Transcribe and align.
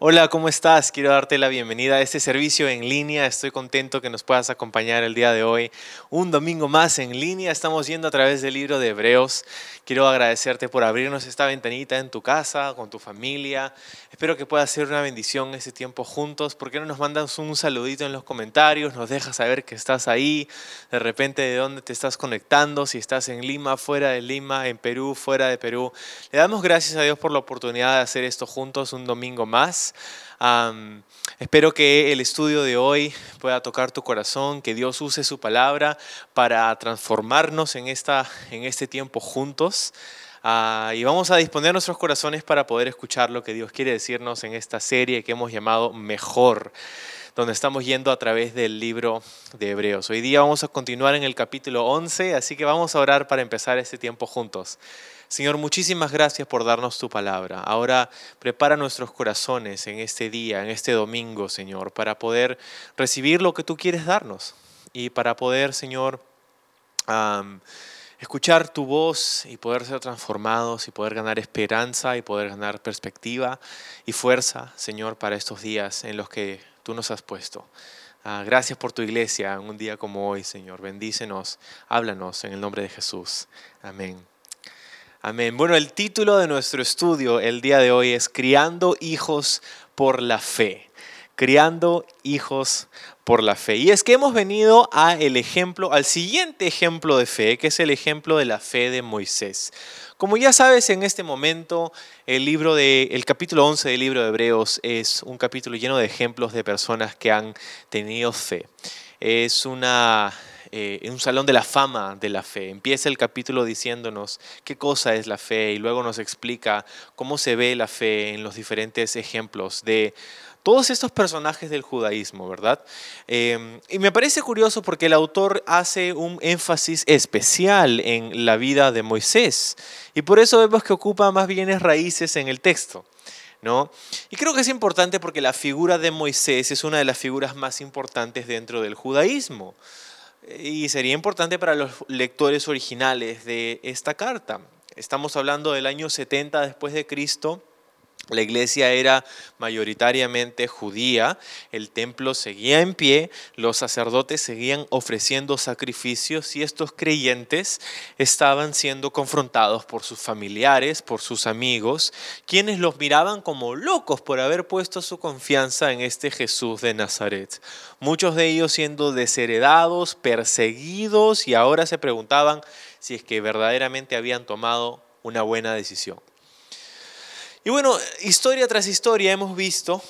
Hola, 0.00 0.26
¿cómo 0.26 0.48
estás? 0.48 0.90
Quiero 0.90 1.10
darte 1.10 1.38
la 1.38 1.46
bienvenida 1.46 1.94
a 1.94 2.00
este 2.00 2.18
servicio 2.18 2.68
en 2.68 2.88
línea. 2.88 3.26
Estoy 3.26 3.52
contento 3.52 4.00
que 4.00 4.10
nos 4.10 4.24
puedas 4.24 4.50
acompañar 4.50 5.04
el 5.04 5.14
día 5.14 5.32
de 5.32 5.44
hoy. 5.44 5.70
Un 6.10 6.32
domingo 6.32 6.66
más 6.66 6.98
en 6.98 7.18
línea. 7.20 7.52
Estamos 7.52 7.86
yendo 7.86 8.08
a 8.08 8.10
través 8.10 8.42
del 8.42 8.54
libro 8.54 8.80
de 8.80 8.88
Hebreos. 8.88 9.44
Quiero 9.84 10.08
agradecerte 10.08 10.68
por 10.68 10.82
abrirnos 10.82 11.26
esta 11.26 11.46
ventanita 11.46 11.96
en 11.98 12.10
tu 12.10 12.22
casa, 12.22 12.74
con 12.74 12.90
tu 12.90 12.98
familia. 12.98 13.72
Espero 14.10 14.36
que 14.36 14.46
pueda 14.46 14.66
ser 14.66 14.88
una 14.88 15.00
bendición 15.00 15.54
este 15.54 15.70
tiempo 15.70 16.02
juntos. 16.02 16.56
¿Por 16.56 16.72
qué 16.72 16.80
no 16.80 16.86
nos 16.86 16.98
mandas 16.98 17.38
un 17.38 17.54
saludito 17.54 18.04
en 18.04 18.12
los 18.12 18.24
comentarios? 18.24 18.96
Nos 18.96 19.08
dejas 19.10 19.36
saber 19.36 19.64
que 19.64 19.76
estás 19.76 20.08
ahí, 20.08 20.48
de 20.90 20.98
repente 20.98 21.40
de 21.42 21.54
dónde 21.54 21.82
te 21.82 21.92
estás 21.92 22.16
conectando, 22.16 22.86
si 22.86 22.98
estás 22.98 23.28
en 23.28 23.46
Lima, 23.46 23.76
fuera 23.76 24.10
de 24.10 24.22
Lima, 24.22 24.66
en 24.66 24.76
Perú, 24.76 25.14
fuera 25.14 25.46
de 25.46 25.56
Perú. 25.56 25.92
Le 26.32 26.40
damos 26.40 26.62
gracias 26.62 26.96
a 26.96 27.02
Dios 27.02 27.16
por 27.16 27.30
la 27.30 27.38
oportunidad 27.38 27.94
de 27.96 28.02
hacer 28.02 28.24
esto 28.24 28.44
juntos 28.44 28.92
un 28.92 29.06
domingo 29.06 29.46
más 29.46 29.83
espero 31.38 31.74
que 31.74 32.12
el 32.12 32.20
estudio 32.20 32.62
de 32.62 32.76
hoy 32.76 33.12
pueda 33.40 33.60
tocar 33.60 33.90
tu 33.90 34.02
corazón, 34.02 34.62
que 34.62 34.74
Dios 34.74 35.00
use 35.00 35.24
su 35.24 35.40
palabra 35.40 35.98
para 36.32 36.74
transformarnos 36.78 37.76
en, 37.76 37.88
esta, 37.88 38.28
en 38.50 38.64
este 38.64 38.86
tiempo 38.86 39.20
juntos. 39.20 39.92
Ah, 40.46 40.92
y 40.94 41.04
vamos 41.04 41.30
a 41.30 41.36
disponer 41.36 41.72
nuestros 41.72 41.96
corazones 41.96 42.42
para 42.42 42.66
poder 42.66 42.86
escuchar 42.86 43.30
lo 43.30 43.42
que 43.42 43.54
Dios 43.54 43.72
quiere 43.72 43.92
decirnos 43.92 44.44
en 44.44 44.52
esta 44.52 44.78
serie 44.78 45.24
que 45.24 45.32
hemos 45.32 45.50
llamado 45.50 45.94
Mejor, 45.94 46.70
donde 47.34 47.54
estamos 47.54 47.82
yendo 47.82 48.10
a 48.10 48.18
través 48.18 48.54
del 48.54 48.78
libro 48.78 49.22
de 49.58 49.70
Hebreos. 49.70 50.10
Hoy 50.10 50.20
día 50.20 50.42
vamos 50.42 50.62
a 50.62 50.68
continuar 50.68 51.14
en 51.14 51.22
el 51.22 51.34
capítulo 51.34 51.86
11, 51.86 52.34
así 52.34 52.56
que 52.56 52.66
vamos 52.66 52.94
a 52.94 53.00
orar 53.00 53.26
para 53.26 53.40
empezar 53.40 53.78
este 53.78 53.96
tiempo 53.96 54.26
juntos. 54.26 54.78
Señor, 55.34 55.58
muchísimas 55.58 56.12
gracias 56.12 56.46
por 56.46 56.64
darnos 56.64 56.96
tu 56.96 57.08
palabra. 57.08 57.58
Ahora 57.58 58.08
prepara 58.38 58.76
nuestros 58.76 59.10
corazones 59.10 59.84
en 59.88 59.98
este 59.98 60.30
día, 60.30 60.62
en 60.62 60.70
este 60.70 60.92
domingo, 60.92 61.48
Señor, 61.48 61.90
para 61.90 62.16
poder 62.20 62.56
recibir 62.96 63.42
lo 63.42 63.52
que 63.52 63.64
tú 63.64 63.76
quieres 63.76 64.06
darnos 64.06 64.54
y 64.92 65.10
para 65.10 65.34
poder, 65.34 65.74
Señor, 65.74 66.20
escuchar 68.20 68.68
tu 68.68 68.86
voz 68.86 69.44
y 69.46 69.56
poder 69.56 69.84
ser 69.84 69.98
transformados 69.98 70.86
y 70.86 70.92
poder 70.92 71.16
ganar 71.16 71.40
esperanza 71.40 72.16
y 72.16 72.22
poder 72.22 72.50
ganar 72.50 72.80
perspectiva 72.80 73.58
y 74.06 74.12
fuerza, 74.12 74.72
Señor, 74.76 75.16
para 75.16 75.34
estos 75.34 75.62
días 75.62 76.04
en 76.04 76.16
los 76.16 76.28
que 76.28 76.60
tú 76.84 76.94
nos 76.94 77.10
has 77.10 77.22
puesto. 77.22 77.66
Ah, 78.22 78.44
gracias 78.46 78.78
por 78.78 78.92
tu 78.92 79.02
iglesia 79.02 79.54
en 79.54 79.62
un 79.62 79.76
día 79.76 79.96
como 79.96 80.30
hoy, 80.30 80.44
Señor. 80.44 80.80
Bendícenos, 80.80 81.58
háblanos 81.88 82.44
en 82.44 82.52
el 82.52 82.60
nombre 82.60 82.82
de 82.82 82.88
Jesús. 82.88 83.48
Amén. 83.82 84.33
Amén. 85.26 85.56
Bueno, 85.56 85.74
el 85.74 85.90
título 85.94 86.36
de 86.36 86.46
nuestro 86.46 86.82
estudio 86.82 87.40
el 87.40 87.62
día 87.62 87.78
de 87.78 87.90
hoy 87.90 88.10
es 88.10 88.28
Criando 88.28 88.94
hijos 89.00 89.62
por 89.94 90.20
la 90.20 90.38
fe. 90.38 90.90
Criando 91.34 92.04
hijos 92.22 92.88
por 93.24 93.42
la 93.42 93.54
fe. 93.54 93.76
Y 93.76 93.90
es 93.90 94.04
que 94.04 94.12
hemos 94.12 94.34
venido 94.34 94.86
a 94.92 95.14
el 95.14 95.38
ejemplo, 95.38 95.94
al 95.94 96.04
siguiente 96.04 96.66
ejemplo 96.66 97.16
de 97.16 97.24
fe, 97.24 97.56
que 97.56 97.68
es 97.68 97.80
el 97.80 97.90
ejemplo 97.90 98.36
de 98.36 98.44
la 98.44 98.60
fe 98.60 98.90
de 98.90 99.00
Moisés. 99.00 99.72
Como 100.18 100.36
ya 100.36 100.52
sabes, 100.52 100.90
en 100.90 101.02
este 101.02 101.22
momento 101.22 101.90
el 102.26 102.44
libro 102.44 102.74
de 102.74 103.04
el 103.12 103.24
capítulo 103.24 103.66
11 103.66 103.88
del 103.88 104.00
libro 104.00 104.20
de 104.20 104.28
Hebreos 104.28 104.78
es 104.82 105.22
un 105.22 105.38
capítulo 105.38 105.74
lleno 105.76 105.96
de 105.96 106.04
ejemplos 106.04 106.52
de 106.52 106.64
personas 106.64 107.16
que 107.16 107.32
han 107.32 107.54
tenido 107.88 108.30
fe. 108.30 108.66
Es 109.20 109.64
una 109.64 110.34
eh, 110.76 110.98
en 111.02 111.12
un 111.12 111.20
salón 111.20 111.46
de 111.46 111.52
la 111.52 111.62
fama 111.62 112.16
de 112.20 112.28
la 112.28 112.42
fe. 112.42 112.68
Empieza 112.68 113.08
el 113.08 113.16
capítulo 113.16 113.64
diciéndonos 113.64 114.40
qué 114.64 114.76
cosa 114.76 115.14
es 115.14 115.28
la 115.28 115.38
fe 115.38 115.70
y 115.70 115.78
luego 115.78 116.02
nos 116.02 116.18
explica 116.18 116.84
cómo 117.14 117.38
se 117.38 117.54
ve 117.54 117.76
la 117.76 117.86
fe 117.86 118.30
en 118.30 118.42
los 118.42 118.56
diferentes 118.56 119.14
ejemplos 119.14 119.84
de 119.84 120.14
todos 120.64 120.90
estos 120.90 121.12
personajes 121.12 121.70
del 121.70 121.82
judaísmo, 121.82 122.48
¿verdad? 122.48 122.84
Em, 123.28 123.80
y 123.88 124.00
me 124.00 124.10
parece 124.10 124.42
curioso 124.42 124.82
porque 124.82 125.06
el 125.06 125.12
autor 125.12 125.62
hace 125.68 126.12
un 126.12 126.40
énfasis 126.42 127.04
especial 127.06 128.00
en 128.00 128.44
la 128.44 128.56
vida 128.56 128.90
de 128.90 129.04
Moisés 129.04 129.76
y 130.12 130.22
por 130.22 130.40
eso 130.40 130.58
vemos 130.58 130.82
que 130.82 130.92
ocupa 130.92 131.30
más 131.30 131.46
bienes 131.46 131.82
raíces 131.82 132.34
en 132.34 132.48
el 132.48 132.60
texto. 132.60 133.04
¿No? 133.62 133.90
Y 134.28 134.36
creo 134.36 134.52
que 134.52 134.60
es 134.60 134.68
importante 134.68 135.20
porque 135.20 135.40
la 135.40 135.54
figura 135.54 135.96
de 135.96 136.10
Moisés 136.10 136.70
es 136.70 136.84
una 136.84 136.98
de 136.98 137.04
las 137.04 137.16
figuras 137.16 137.54
más 137.56 137.80
importantes 137.80 138.46
dentro 138.46 138.82
del 138.82 138.94
judaísmo 138.94 139.74
y 140.58 140.88
sería 140.88 141.12
importante 141.12 141.58
para 141.58 141.74
los 141.74 142.04
lectores 142.08 142.68
originales 142.68 143.44
de 143.44 143.80
esta 143.82 144.14
carta. 144.14 144.60
Estamos 144.96 145.36
hablando 145.36 145.72
del 145.72 145.86
año 145.86 146.10
70 146.10 146.60
después 146.66 146.92
de 146.92 147.06
Cristo 147.06 147.62
la 148.30 148.40
iglesia 148.40 148.90
era 148.92 149.24
mayoritariamente 149.58 150.66
judía, 150.66 151.38
el 151.72 151.90
templo 151.90 152.32
seguía 152.34 152.80
en 152.80 152.94
pie, 152.94 153.30
los 153.54 153.76
sacerdotes 153.76 154.40
seguían 154.40 154.86
ofreciendo 154.88 155.58
sacrificios 155.58 156.56
y 156.56 156.62
estos 156.62 156.92
creyentes 156.92 157.80
estaban 158.16 158.72
siendo 158.72 159.12
confrontados 159.12 159.84
por 159.84 160.02
sus 160.02 160.18
familiares, 160.18 161.02
por 161.02 161.20
sus 161.20 161.46
amigos, 161.46 162.12
quienes 162.46 162.78
los 162.78 162.98
miraban 162.98 163.42
como 163.42 163.74
locos 163.74 164.22
por 164.22 164.40
haber 164.40 164.66
puesto 164.66 165.02
su 165.02 165.18
confianza 165.18 165.92
en 165.92 166.00
este 166.00 166.30
Jesús 166.30 166.80
de 166.80 166.94
Nazaret. 166.94 167.60
Muchos 168.00 168.34
de 168.36 168.46
ellos 168.46 168.72
siendo 168.72 169.12
desheredados, 169.12 170.14
perseguidos 170.14 171.46
y 171.46 171.54
ahora 171.54 171.84
se 171.86 171.98
preguntaban 171.98 172.62
si 173.00 173.14
es 173.14 173.22
que 173.22 173.42
verdaderamente 173.42 174.16
habían 174.16 174.46
tomado 174.46 175.02
una 175.22 175.42
buena 175.42 175.74
decisión. 175.74 176.20
Y 177.66 177.70
bueno, 177.70 177.98
historia 178.20 178.68
tras 178.68 178.86
historia 178.86 179.32
hemos 179.32 179.56
visto 179.56 180.02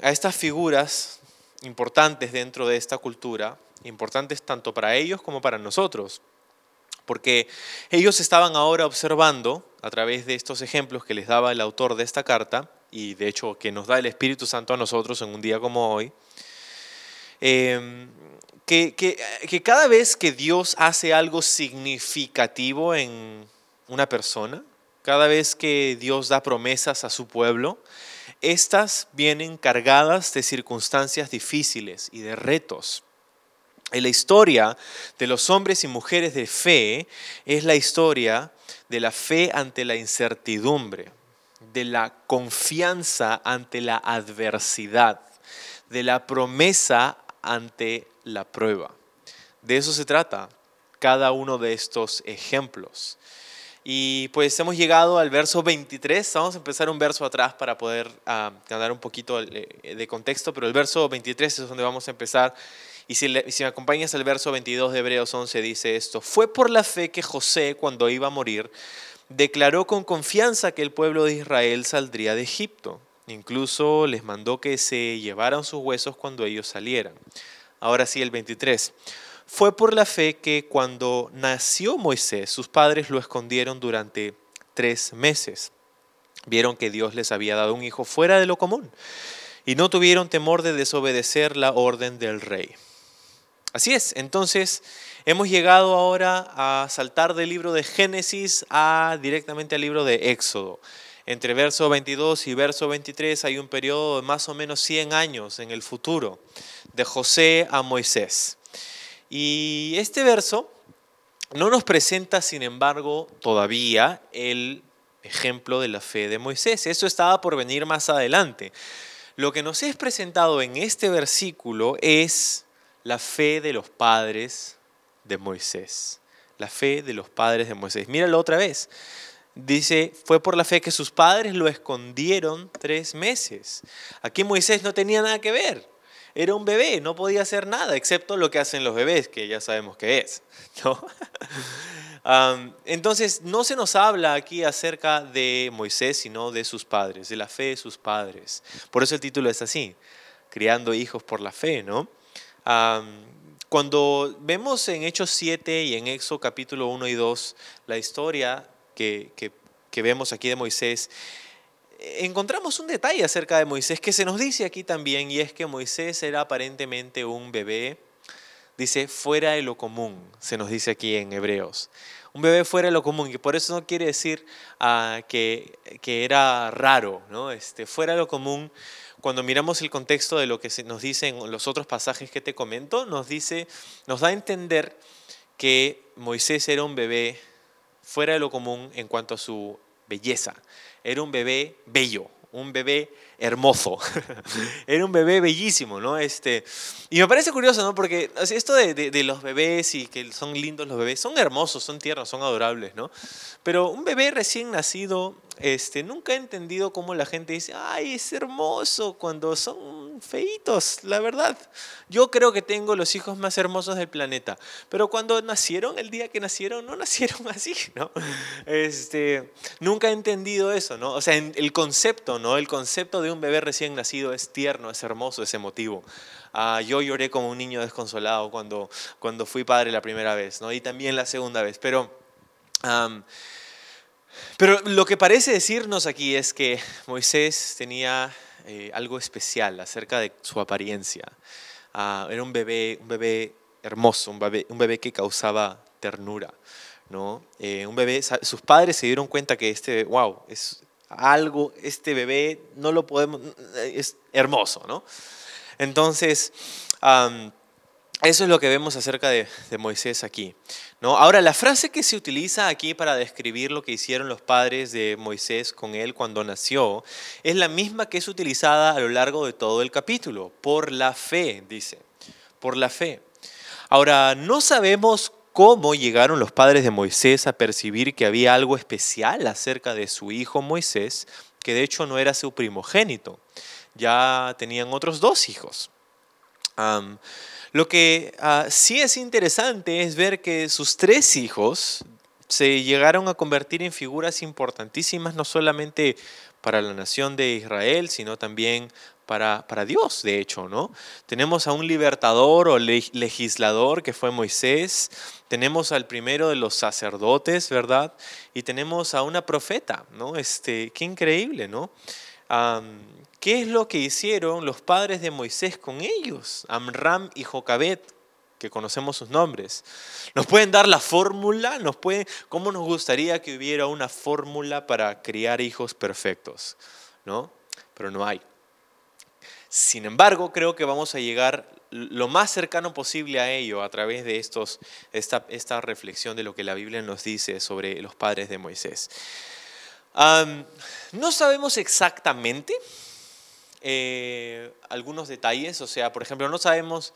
a 0.00 0.10
estas 0.10 0.34
figuras 0.34 1.20
importantes 1.64 2.32
dentro 2.32 2.66
de 2.66 2.78
esta 2.78 2.96
cultura, 2.96 3.58
importantes 3.84 4.40
tanto 4.40 4.72
para 4.72 4.96
ellos 4.96 5.20
como 5.20 5.42
para 5.42 5.58
nosotros, 5.58 6.22
porque 7.04 7.46
ellos 7.90 8.20
estaban 8.20 8.56
ahora 8.56 8.86
observando 8.86 9.68
a 9.82 9.90
través 9.90 10.24
de 10.24 10.34
estos 10.34 10.62
ejemplos 10.62 11.04
que 11.04 11.12
les 11.12 11.26
daba 11.26 11.52
el 11.52 11.60
autor 11.60 11.94
de 11.94 12.04
esta 12.04 12.22
carta, 12.22 12.70
y 12.90 13.16
de 13.16 13.28
hecho 13.28 13.58
que 13.58 13.70
nos 13.70 13.86
da 13.86 13.98
el 13.98 14.06
Espíritu 14.06 14.46
Santo 14.46 14.72
a 14.72 14.78
nosotros 14.78 15.20
en 15.20 15.28
un 15.28 15.42
día 15.42 15.60
como 15.60 15.92
hoy, 15.92 16.10
em, 17.42 18.08
que, 18.64 18.94
que 18.94 19.62
cada 19.62 19.88
vez 19.88 20.16
que 20.16 20.32
Dios 20.32 20.74
hace 20.78 21.12
algo 21.12 21.42
significativo 21.42 22.94
en 22.94 23.46
una 23.88 24.08
persona, 24.08 24.64
cada 25.02 25.26
vez 25.26 25.54
que 25.54 25.96
Dios 25.98 26.28
da 26.28 26.42
promesas 26.42 27.04
a 27.04 27.10
su 27.10 27.26
pueblo, 27.26 27.78
estas 28.40 29.08
vienen 29.12 29.56
cargadas 29.56 30.32
de 30.32 30.42
circunstancias 30.42 31.30
difíciles 31.30 32.08
y 32.12 32.20
de 32.20 32.36
retos. 32.36 33.04
En 33.92 34.04
la 34.04 34.08
historia 34.08 34.76
de 35.18 35.26
los 35.26 35.50
hombres 35.50 35.84
y 35.84 35.88
mujeres 35.88 36.34
de 36.34 36.46
fe 36.46 37.06
es 37.44 37.64
la 37.64 37.74
historia 37.74 38.52
de 38.88 39.00
la 39.00 39.10
fe 39.10 39.50
ante 39.52 39.84
la 39.84 39.96
incertidumbre, 39.96 41.12
de 41.72 41.84
la 41.84 42.14
confianza 42.26 43.42
ante 43.44 43.80
la 43.80 43.98
adversidad, 43.98 45.20
de 45.90 46.02
la 46.02 46.26
promesa 46.26 47.18
ante 47.42 48.08
la 48.24 48.44
prueba. 48.44 48.92
De 49.60 49.76
eso 49.76 49.92
se 49.92 50.04
trata 50.04 50.48
cada 50.98 51.32
uno 51.32 51.58
de 51.58 51.72
estos 51.72 52.22
ejemplos. 52.26 53.18
Y 53.84 54.28
pues 54.28 54.58
hemos 54.60 54.76
llegado 54.76 55.18
al 55.18 55.30
verso 55.30 55.62
23. 55.62 56.30
Vamos 56.34 56.54
a 56.54 56.58
empezar 56.58 56.88
un 56.88 56.98
verso 56.98 57.24
atrás 57.24 57.54
para 57.54 57.76
poder 57.76 58.06
uh, 58.08 58.50
ganar 58.68 58.92
un 58.92 58.98
poquito 58.98 59.40
eh, 59.40 59.94
de 59.96 60.06
contexto, 60.06 60.54
pero 60.54 60.66
el 60.66 60.72
verso 60.72 61.08
23 61.08 61.58
es 61.58 61.68
donde 61.68 61.82
vamos 61.82 62.06
a 62.06 62.12
empezar. 62.12 62.54
Y 63.08 63.16
si, 63.16 63.34
si 63.48 63.64
me 63.64 63.68
acompañas 63.68 64.14
al 64.14 64.22
verso 64.22 64.52
22 64.52 64.92
de 64.92 64.98
Hebreos 65.00 65.34
11 65.34 65.60
dice 65.62 65.96
esto, 65.96 66.20
fue 66.20 66.52
por 66.52 66.70
la 66.70 66.84
fe 66.84 67.10
que 67.10 67.22
José 67.22 67.74
cuando 67.74 68.08
iba 68.08 68.28
a 68.28 68.30
morir 68.30 68.70
declaró 69.36 69.86
con 69.86 70.04
confianza 70.04 70.72
que 70.72 70.82
el 70.82 70.92
pueblo 70.92 71.24
de 71.24 71.34
Israel 71.34 71.84
saldría 71.84 72.34
de 72.34 72.42
Egipto. 72.42 73.00
Incluso 73.26 74.06
les 74.06 74.24
mandó 74.24 74.60
que 74.60 74.78
se 74.78 75.20
llevaran 75.20 75.64
sus 75.64 75.80
huesos 75.80 76.16
cuando 76.16 76.44
ellos 76.44 76.66
salieran. 76.66 77.14
Ahora 77.80 78.06
sí, 78.06 78.20
el 78.20 78.30
23. 78.30 78.92
Fue 79.54 79.76
por 79.76 79.92
la 79.92 80.06
fe 80.06 80.38
que 80.38 80.64
cuando 80.66 81.30
nació 81.34 81.98
Moisés, 81.98 82.48
sus 82.48 82.68
padres 82.68 83.10
lo 83.10 83.18
escondieron 83.18 83.80
durante 83.80 84.32
tres 84.72 85.12
meses. 85.12 85.72
Vieron 86.46 86.74
que 86.74 86.88
Dios 86.88 87.14
les 87.14 87.32
había 87.32 87.54
dado 87.54 87.74
un 87.74 87.84
hijo 87.84 88.04
fuera 88.04 88.40
de 88.40 88.46
lo 88.46 88.56
común 88.56 88.90
y 89.66 89.74
no 89.74 89.90
tuvieron 89.90 90.30
temor 90.30 90.62
de 90.62 90.72
desobedecer 90.72 91.58
la 91.58 91.72
orden 91.72 92.18
del 92.18 92.40
rey. 92.40 92.74
Así 93.74 93.92
es, 93.92 94.14
entonces 94.16 94.82
hemos 95.26 95.50
llegado 95.50 95.96
ahora 95.96 96.50
a 96.56 96.88
saltar 96.88 97.34
del 97.34 97.50
libro 97.50 97.74
de 97.74 97.82
Génesis 97.82 98.64
a 98.70 99.18
directamente 99.20 99.74
al 99.74 99.82
libro 99.82 100.04
de 100.04 100.30
Éxodo. 100.30 100.80
Entre 101.26 101.52
verso 101.52 101.90
22 101.90 102.46
y 102.46 102.54
verso 102.54 102.88
23 102.88 103.44
hay 103.44 103.58
un 103.58 103.68
periodo 103.68 104.22
de 104.22 104.26
más 104.26 104.48
o 104.48 104.54
menos 104.54 104.80
100 104.80 105.12
años 105.12 105.58
en 105.58 105.72
el 105.72 105.82
futuro, 105.82 106.42
de 106.94 107.04
José 107.04 107.68
a 107.70 107.82
Moisés. 107.82 108.56
Y 109.34 109.94
este 109.96 110.24
verso 110.24 110.70
no 111.54 111.70
nos 111.70 111.84
presenta, 111.84 112.42
sin 112.42 112.62
embargo, 112.62 113.28
todavía 113.40 114.20
el 114.30 114.82
ejemplo 115.22 115.80
de 115.80 115.88
la 115.88 116.02
fe 116.02 116.28
de 116.28 116.38
Moisés. 116.38 116.86
Eso 116.86 117.06
estaba 117.06 117.40
por 117.40 117.56
venir 117.56 117.86
más 117.86 118.10
adelante. 118.10 118.74
Lo 119.36 119.50
que 119.50 119.62
nos 119.62 119.82
es 119.84 119.96
presentado 119.96 120.60
en 120.60 120.76
este 120.76 121.08
versículo 121.08 121.96
es 122.02 122.66
la 123.04 123.18
fe 123.18 123.62
de 123.62 123.72
los 123.72 123.88
padres 123.88 124.76
de 125.24 125.38
Moisés. 125.38 126.20
La 126.58 126.68
fe 126.68 127.02
de 127.02 127.14
los 127.14 127.30
padres 127.30 127.68
de 127.68 127.74
Moisés. 127.74 128.08
Míralo 128.08 128.38
otra 128.38 128.58
vez. 128.58 128.90
Dice, 129.54 130.12
fue 130.26 130.42
por 130.42 130.58
la 130.58 130.64
fe 130.64 130.82
que 130.82 130.90
sus 130.90 131.10
padres 131.10 131.54
lo 131.54 131.68
escondieron 131.68 132.70
tres 132.78 133.14
meses. 133.14 133.80
Aquí 134.20 134.44
Moisés 134.44 134.82
no 134.82 134.92
tenía 134.92 135.22
nada 135.22 135.38
que 135.38 135.52
ver. 135.52 135.91
Era 136.34 136.54
un 136.54 136.64
bebé, 136.64 137.00
no 137.00 137.14
podía 137.14 137.42
hacer 137.42 137.66
nada, 137.66 137.94
excepto 137.94 138.36
lo 138.36 138.50
que 138.50 138.58
hacen 138.58 138.84
los 138.84 138.94
bebés, 138.94 139.28
que 139.28 139.48
ya 139.48 139.60
sabemos 139.60 139.96
que 139.96 140.18
es. 140.18 140.42
entonces, 142.86 143.42
no 143.42 143.64
se 143.64 143.76
nos 143.76 143.96
habla 143.96 144.34
aquí 144.34 144.64
acerca 144.64 145.20
de 145.20 145.70
Moisés, 145.72 146.16
sino 146.16 146.50
de 146.50 146.64
sus 146.64 146.84
padres, 146.84 147.28
de 147.28 147.36
la 147.36 147.48
fe 147.48 147.64
de 147.64 147.76
sus 147.76 147.98
padres. 147.98 148.62
Por 148.90 149.02
eso 149.02 149.14
el 149.14 149.20
título 149.20 149.50
es 149.50 149.60
así, 149.60 149.94
criando 150.48 150.94
hijos 150.94 151.22
por 151.22 151.40
la 151.40 151.52
fe, 151.52 151.82
¿no? 151.82 152.08
cuando 153.68 154.36
vemos 154.40 154.86
en 154.88 155.02
Hechos 155.02 155.30
7 155.30 155.82
y 155.82 155.94
en 155.94 156.06
Éxodo 156.06 156.38
capítulo 156.38 156.88
1 156.88 157.08
y 157.08 157.14
2 157.14 157.56
la 157.86 157.98
historia 157.98 158.68
que, 158.94 159.32
que 159.34 160.02
vemos 160.02 160.32
aquí 160.32 160.48
de 160.48 160.56
Moisés, 160.56 161.10
encontramos 162.02 162.80
un 162.80 162.86
detalle 162.86 163.24
acerca 163.24 163.58
de 163.58 163.64
Moisés 163.64 164.00
que 164.00 164.12
se 164.12 164.24
nos 164.24 164.38
dice 164.38 164.64
aquí 164.64 164.84
también, 164.84 165.30
y 165.30 165.40
es 165.40 165.52
que 165.52 165.66
Moisés 165.66 166.22
era 166.22 166.40
aparentemente 166.40 167.24
un 167.24 167.52
bebé, 167.52 167.98
dice, 168.76 169.08
fuera 169.08 169.52
de 169.52 169.62
lo 169.62 169.76
común, 169.76 170.22
se 170.40 170.56
nos 170.56 170.68
dice 170.70 170.90
aquí 170.90 171.16
en 171.16 171.32
Hebreos. 171.32 171.90
Un 172.32 172.42
bebé 172.42 172.64
fuera 172.64 172.88
de 172.88 172.92
lo 172.92 173.02
común, 173.02 173.30
y 173.30 173.38
por 173.38 173.56
eso 173.56 173.74
no 173.74 173.86
quiere 173.86 174.06
decir 174.06 174.46
ah, 174.80 175.20
que, 175.28 175.78
que, 176.00 176.24
era 176.24 176.70
raro, 176.70 177.22
¿no? 177.28 177.50
Este, 177.52 177.86
fuera 177.86 178.14
de 178.14 178.18
lo 178.18 178.28
común 178.28 178.70
cuando 179.20 179.44
miramos 179.44 179.80
el 179.82 179.90
contexto 179.90 180.36
de 180.36 180.46
lo 180.46 180.58
que 180.58 180.68
nos 180.84 181.00
dicen 181.00 181.50
los 181.50 181.68
otros 181.68 181.86
pasajes 181.86 182.30
que 182.30 182.40
te 182.40 182.56
comento, 182.56 183.06
nos 183.06 183.28
dice, 183.28 183.68
nos 184.08 184.20
da 184.20 184.28
a 184.28 184.32
entender 184.32 184.98
que 185.56 186.02
Moisés 186.16 186.68
era 186.68 186.82
un 186.82 186.96
bebé 186.96 187.38
fuera 188.02 188.32
de 188.32 188.40
lo 188.40 188.50
común 188.50 188.90
en 188.94 189.06
cuanto 189.06 189.34
a 189.34 189.38
su 189.38 189.78
belleza. 190.12 190.54
Era 191.02 191.22
un 191.22 191.32
bebé 191.32 191.76
bello, 191.86 192.28
un 192.52 192.72
bebé 192.72 193.08
hermoso. 193.38 193.98
Era 194.86 195.04
un 195.04 195.10
bebé 195.10 195.40
bellísimo, 195.40 196.00
¿no? 196.00 196.18
Este, 196.18 196.64
y 197.10 197.18
me 197.18 197.26
parece 197.26 197.50
curioso, 197.50 197.82
¿no? 197.82 197.94
Porque 197.94 198.30
esto 198.50 198.74
de, 198.74 198.94
de, 198.94 199.24
los 199.24 199.42
bebés 199.42 199.94
y 199.94 200.06
que 200.06 200.30
son 200.32 200.52
lindos 200.52 200.86
los 200.86 200.98
bebés, 200.98 201.18
son 201.18 201.36
hermosos, 201.38 201.82
son 201.82 201.98
tiernos, 201.98 202.28
son 202.28 202.42
adorables, 202.42 202.94
¿no? 202.94 203.10
Pero 203.62 203.88
un 203.88 204.04
bebé 204.04 204.30
recién 204.30 204.70
nacido, 204.70 205.34
este, 205.58 206.02
nunca 206.02 206.32
he 206.32 206.36
entendido 206.36 206.92
cómo 206.92 207.14
la 207.14 207.26
gente 207.26 207.52
dice, 207.52 207.72
ay, 207.74 208.14
es 208.14 208.32
hermoso, 208.32 209.14
cuando 209.14 209.54
son 209.54 210.20
feitos, 210.20 211.04
la 211.04 211.20
verdad. 211.20 211.58
Yo 212.08 212.30
creo 212.30 212.52
que 212.52 212.62
tengo 212.62 212.96
los 212.96 213.14
hijos 213.14 213.36
más 213.36 213.58
hermosos 213.58 213.96
del 213.96 214.08
planeta, 214.08 214.58
pero 214.88 215.08
cuando 215.08 215.40
nacieron, 215.42 215.98
el 215.98 216.10
día 216.10 216.28
que 216.28 216.40
nacieron, 216.40 216.86
no 216.86 216.96
nacieron 217.02 217.48
así, 217.48 217.74
¿no? 217.94 218.10
Este, 218.66 219.52
nunca 219.80 220.08
he 220.08 220.12
entendido 220.12 220.72
eso, 220.72 220.96
¿no? 220.96 221.12
O 221.12 221.20
sea, 221.20 221.36
el 221.36 221.72
concepto, 221.72 222.38
¿no? 222.38 222.56
El 222.56 222.68
concepto 222.68 223.20
de 223.20 223.30
un 223.30 223.40
bebé 223.40 223.60
recién 223.60 223.94
nacido 223.94 224.32
es 224.32 224.52
tierno, 224.52 224.90
es 224.90 225.02
hermoso, 225.02 225.42
es 225.42 225.54
emotivo. 225.54 226.02
Ah, 226.52 226.82
yo 226.82 227.00
lloré 227.00 227.30
como 227.30 227.48
un 227.48 227.58
niño 227.58 227.80
desconsolado 227.80 228.50
cuando, 228.50 228.90
cuando 229.18 229.46
fui 229.46 229.64
padre 229.64 229.90
la 229.90 230.02
primera 230.02 230.34
vez, 230.34 230.60
¿no? 230.60 230.70
Y 230.72 230.80
también 230.80 231.16
la 231.16 231.24
segunda 231.24 231.62
vez. 231.62 231.78
Pero, 231.78 232.10
pero 234.56 234.80
lo 234.84 235.04
que 235.04 235.16
parece 235.16 235.52
decirnos 235.52 236.06
aquí 236.06 236.34
es 236.34 236.54
que 236.54 236.80
Moisés 237.06 237.74
tenía 237.78 238.34
eh, 238.66 238.90
algo 238.94 239.18
especial 239.18 239.80
acerca 239.80 240.20
de 240.20 240.32
su 240.42 240.60
apariencia. 240.60 241.24
Ah, 241.94 242.28
era 242.30 242.42
un 242.42 242.52
bebé, 242.52 242.98
un 243.00 243.08
bebé 243.08 243.54
hermoso, 243.82 244.30
un 244.30 244.38
bebé, 244.38 244.66
un 244.68 244.78
bebé 244.78 244.98
que 244.98 245.12
causaba 245.12 245.84
ternura. 246.00 246.52
¿no? 247.10 247.44
Eh, 247.58 247.86
un 247.86 247.94
bebé, 247.94 248.22
sus 248.22 248.62
padres 248.62 248.96
se 248.96 249.06
dieron 249.06 249.26
cuenta 249.26 249.56
que 249.56 249.68
este, 249.68 250.04
wow, 250.04 250.42
es, 250.48 250.82
algo, 251.16 251.72
este 251.82 252.14
bebé 252.14 252.60
no 252.76 252.90
lo 252.90 253.06
podemos, 253.06 253.40
es 253.76 254.16
hermoso, 254.32 254.82
¿no? 254.88 255.04
Entonces, 255.78 256.52
eso 258.22 258.44
es 258.44 258.50
lo 258.50 258.60
que 258.60 258.68
vemos 258.68 258.94
acerca 258.94 259.28
de, 259.30 259.48
Moisés 259.78 260.22
aquí. 260.22 260.54
¿no? 261.00 261.16
Ahora, 261.16 261.40
la 261.40 261.52
frase 261.52 261.90
que 261.90 262.04
se 262.04 262.14
utiliza 262.14 262.68
aquí 262.68 262.94
para 262.94 263.16
describir 263.16 263.72
lo 263.72 263.82
que 263.82 263.90
hicieron 263.90 264.28
los 264.28 264.40
padres 264.40 264.92
de 264.92 265.16
Moisés 265.18 265.72
con 265.72 265.96
él 265.96 266.14
cuando 266.14 266.44
nació 266.44 267.02
es 267.42 267.56
la 267.56 267.66
misma 267.66 268.08
que 268.08 268.18
es 268.18 268.28
utilizada 268.28 268.92
a 268.92 269.00
lo 269.00 269.08
largo 269.08 269.44
de 269.44 269.52
todo 269.52 269.82
el 269.82 269.90
capítulo. 269.90 270.52
Por 270.60 270.92
la 270.92 271.14
fe, 271.14 271.64
dice. 271.68 271.98
Por 272.60 272.76
la 272.76 272.90
fe. 272.90 273.20
Ahora, 273.88 274.36
no 274.36 274.60
sabemos 274.60 275.32
cómo 275.52 275.96
llegaron 275.96 276.38
los 276.38 276.52
padres 276.52 276.84
de 276.84 276.92
Moisés 276.92 277.48
a 277.48 277.52
percibir 277.52 278.14
que 278.14 278.26
había 278.26 278.54
algo 278.54 278.76
especial 278.76 279.48
acerca 279.48 279.94
de 279.94 280.06
su 280.06 280.30
hijo 280.30 280.62
Moisés, 280.62 281.26
que 281.58 281.74
de 281.74 281.82
hecho 281.82 282.06
no 282.06 282.18
era 282.18 282.34
su 282.34 282.52
primogénito, 282.52 283.40
ya 283.94 284.54
tenían 284.58 284.92
otros 284.92 285.18
dos 285.18 285.48
hijos. 285.48 285.90
Lo 287.72 287.88
que 287.88 288.34
ah, 288.38 288.66
sí 288.68 289.00
es 289.00 289.16
interesante 289.16 290.02
es 290.02 290.14
ver 290.14 290.40
que 290.42 290.68
sus 290.68 290.96
tres 290.96 291.36
hijos 291.36 292.04
se 292.48 292.82
llegaron 292.82 293.28
a 293.28 293.34
convertir 293.34 293.82
en 293.82 293.92
figuras 293.92 294.42
importantísimas, 294.42 295.34
no 295.34 295.44
solamente 295.44 296.16
para 296.60 296.82
la 296.82 296.92
nación 296.92 297.34
de 297.34 297.54
Israel, 297.54 298.10
sino 298.10 298.36
también 298.36 298.92
para, 299.24 299.66
para, 299.66 299.86
Dios, 299.86 300.22
de 300.22 300.38
hecho, 300.38 300.68
¿no? 300.68 300.90
Tenemos 301.24 301.66
a 301.66 301.72
un 301.72 301.86
libertador 301.86 302.68
o 302.68 302.78
legislador 302.78 304.02
que 304.02 304.12
fue 304.12 304.30
Moisés, 304.30 305.10
tenemos 305.48 305.92
al 305.92 306.06
primero 306.06 306.50
de 306.50 306.56
los 306.56 306.74
sacerdotes, 306.74 307.70
¿verdad? 307.70 308.12
Y 308.52 308.64
tenemos 308.64 309.14
a 309.14 309.22
una 309.22 309.46
profeta, 309.46 310.04
¿no? 310.12 310.36
Este, 310.36 310.90
qué 310.94 311.04
increíble, 311.04 311.68
¿no? 311.68 311.90
¿Qué 313.42 313.62
es 313.62 313.66
lo 313.66 313.88
que 313.88 313.98
hicieron 313.98 314.64
los 314.64 314.82
padres 314.82 315.20
de 315.20 315.32
Moisés 315.32 315.76
con 315.76 316.00
ellos? 316.00 316.64
Amram 316.68 317.28
y 317.34 317.42
Jocabet, 317.42 318.00
que 318.56 318.70
conocemos 318.70 319.16
sus 319.16 319.30
nombres. 319.30 319.84
¿Nos 320.36 320.46
pueden 320.46 320.70
dar 320.70 320.86
la 320.86 321.00
fórmula? 321.00 321.80
¿Nos 321.80 321.96
pueden, 321.96 322.24
¿Cómo 322.48 322.70
nos 322.70 322.84
gustaría 322.84 323.42
que 323.42 323.56
hubiera 323.56 323.88
una 323.88 324.08
fórmula 324.08 324.86
para 324.86 325.22
criar 325.22 325.60
hijos 325.60 325.92
perfectos? 325.92 326.76
¿No? 327.24 327.50
Pero 327.94 328.12
no 328.12 328.24
hay. 328.24 328.40
Sin 329.68 330.04
embargo, 330.04 330.52
creo 330.52 330.76
que 330.76 330.84
vamos 330.84 331.16
a 331.16 331.18
llegar 331.18 331.68
lo 331.90 332.28
más 332.28 332.48
cercano 332.48 332.94
posible 332.94 333.40
a 333.40 333.50
ello 333.50 333.82
a 333.82 333.88
través 333.88 334.24
de 334.24 334.38
estos, 334.38 334.78
esta, 335.12 335.46
esta 335.48 335.80
reflexión 335.80 336.36
de 336.36 336.44
lo 336.44 336.54
que 336.54 336.62
la 336.62 336.74
Biblia 336.74 337.02
nos 337.02 337.24
dice 337.24 337.58
sobre 337.58 338.00
los 338.02 338.14
padres 338.14 338.48
de 338.48 338.58
Moisés. 338.58 339.10
no 340.14 341.32
sabemos 341.32 341.76
exactamente 341.76 342.72
eh, 343.82 344.72
algunos 344.88 345.28
detalles, 345.28 345.80
o 345.80 345.86
sea, 345.86 346.12
por 346.12 346.22
ejemplo, 346.22 346.48
no 346.48 346.58
sabemos 346.58 347.14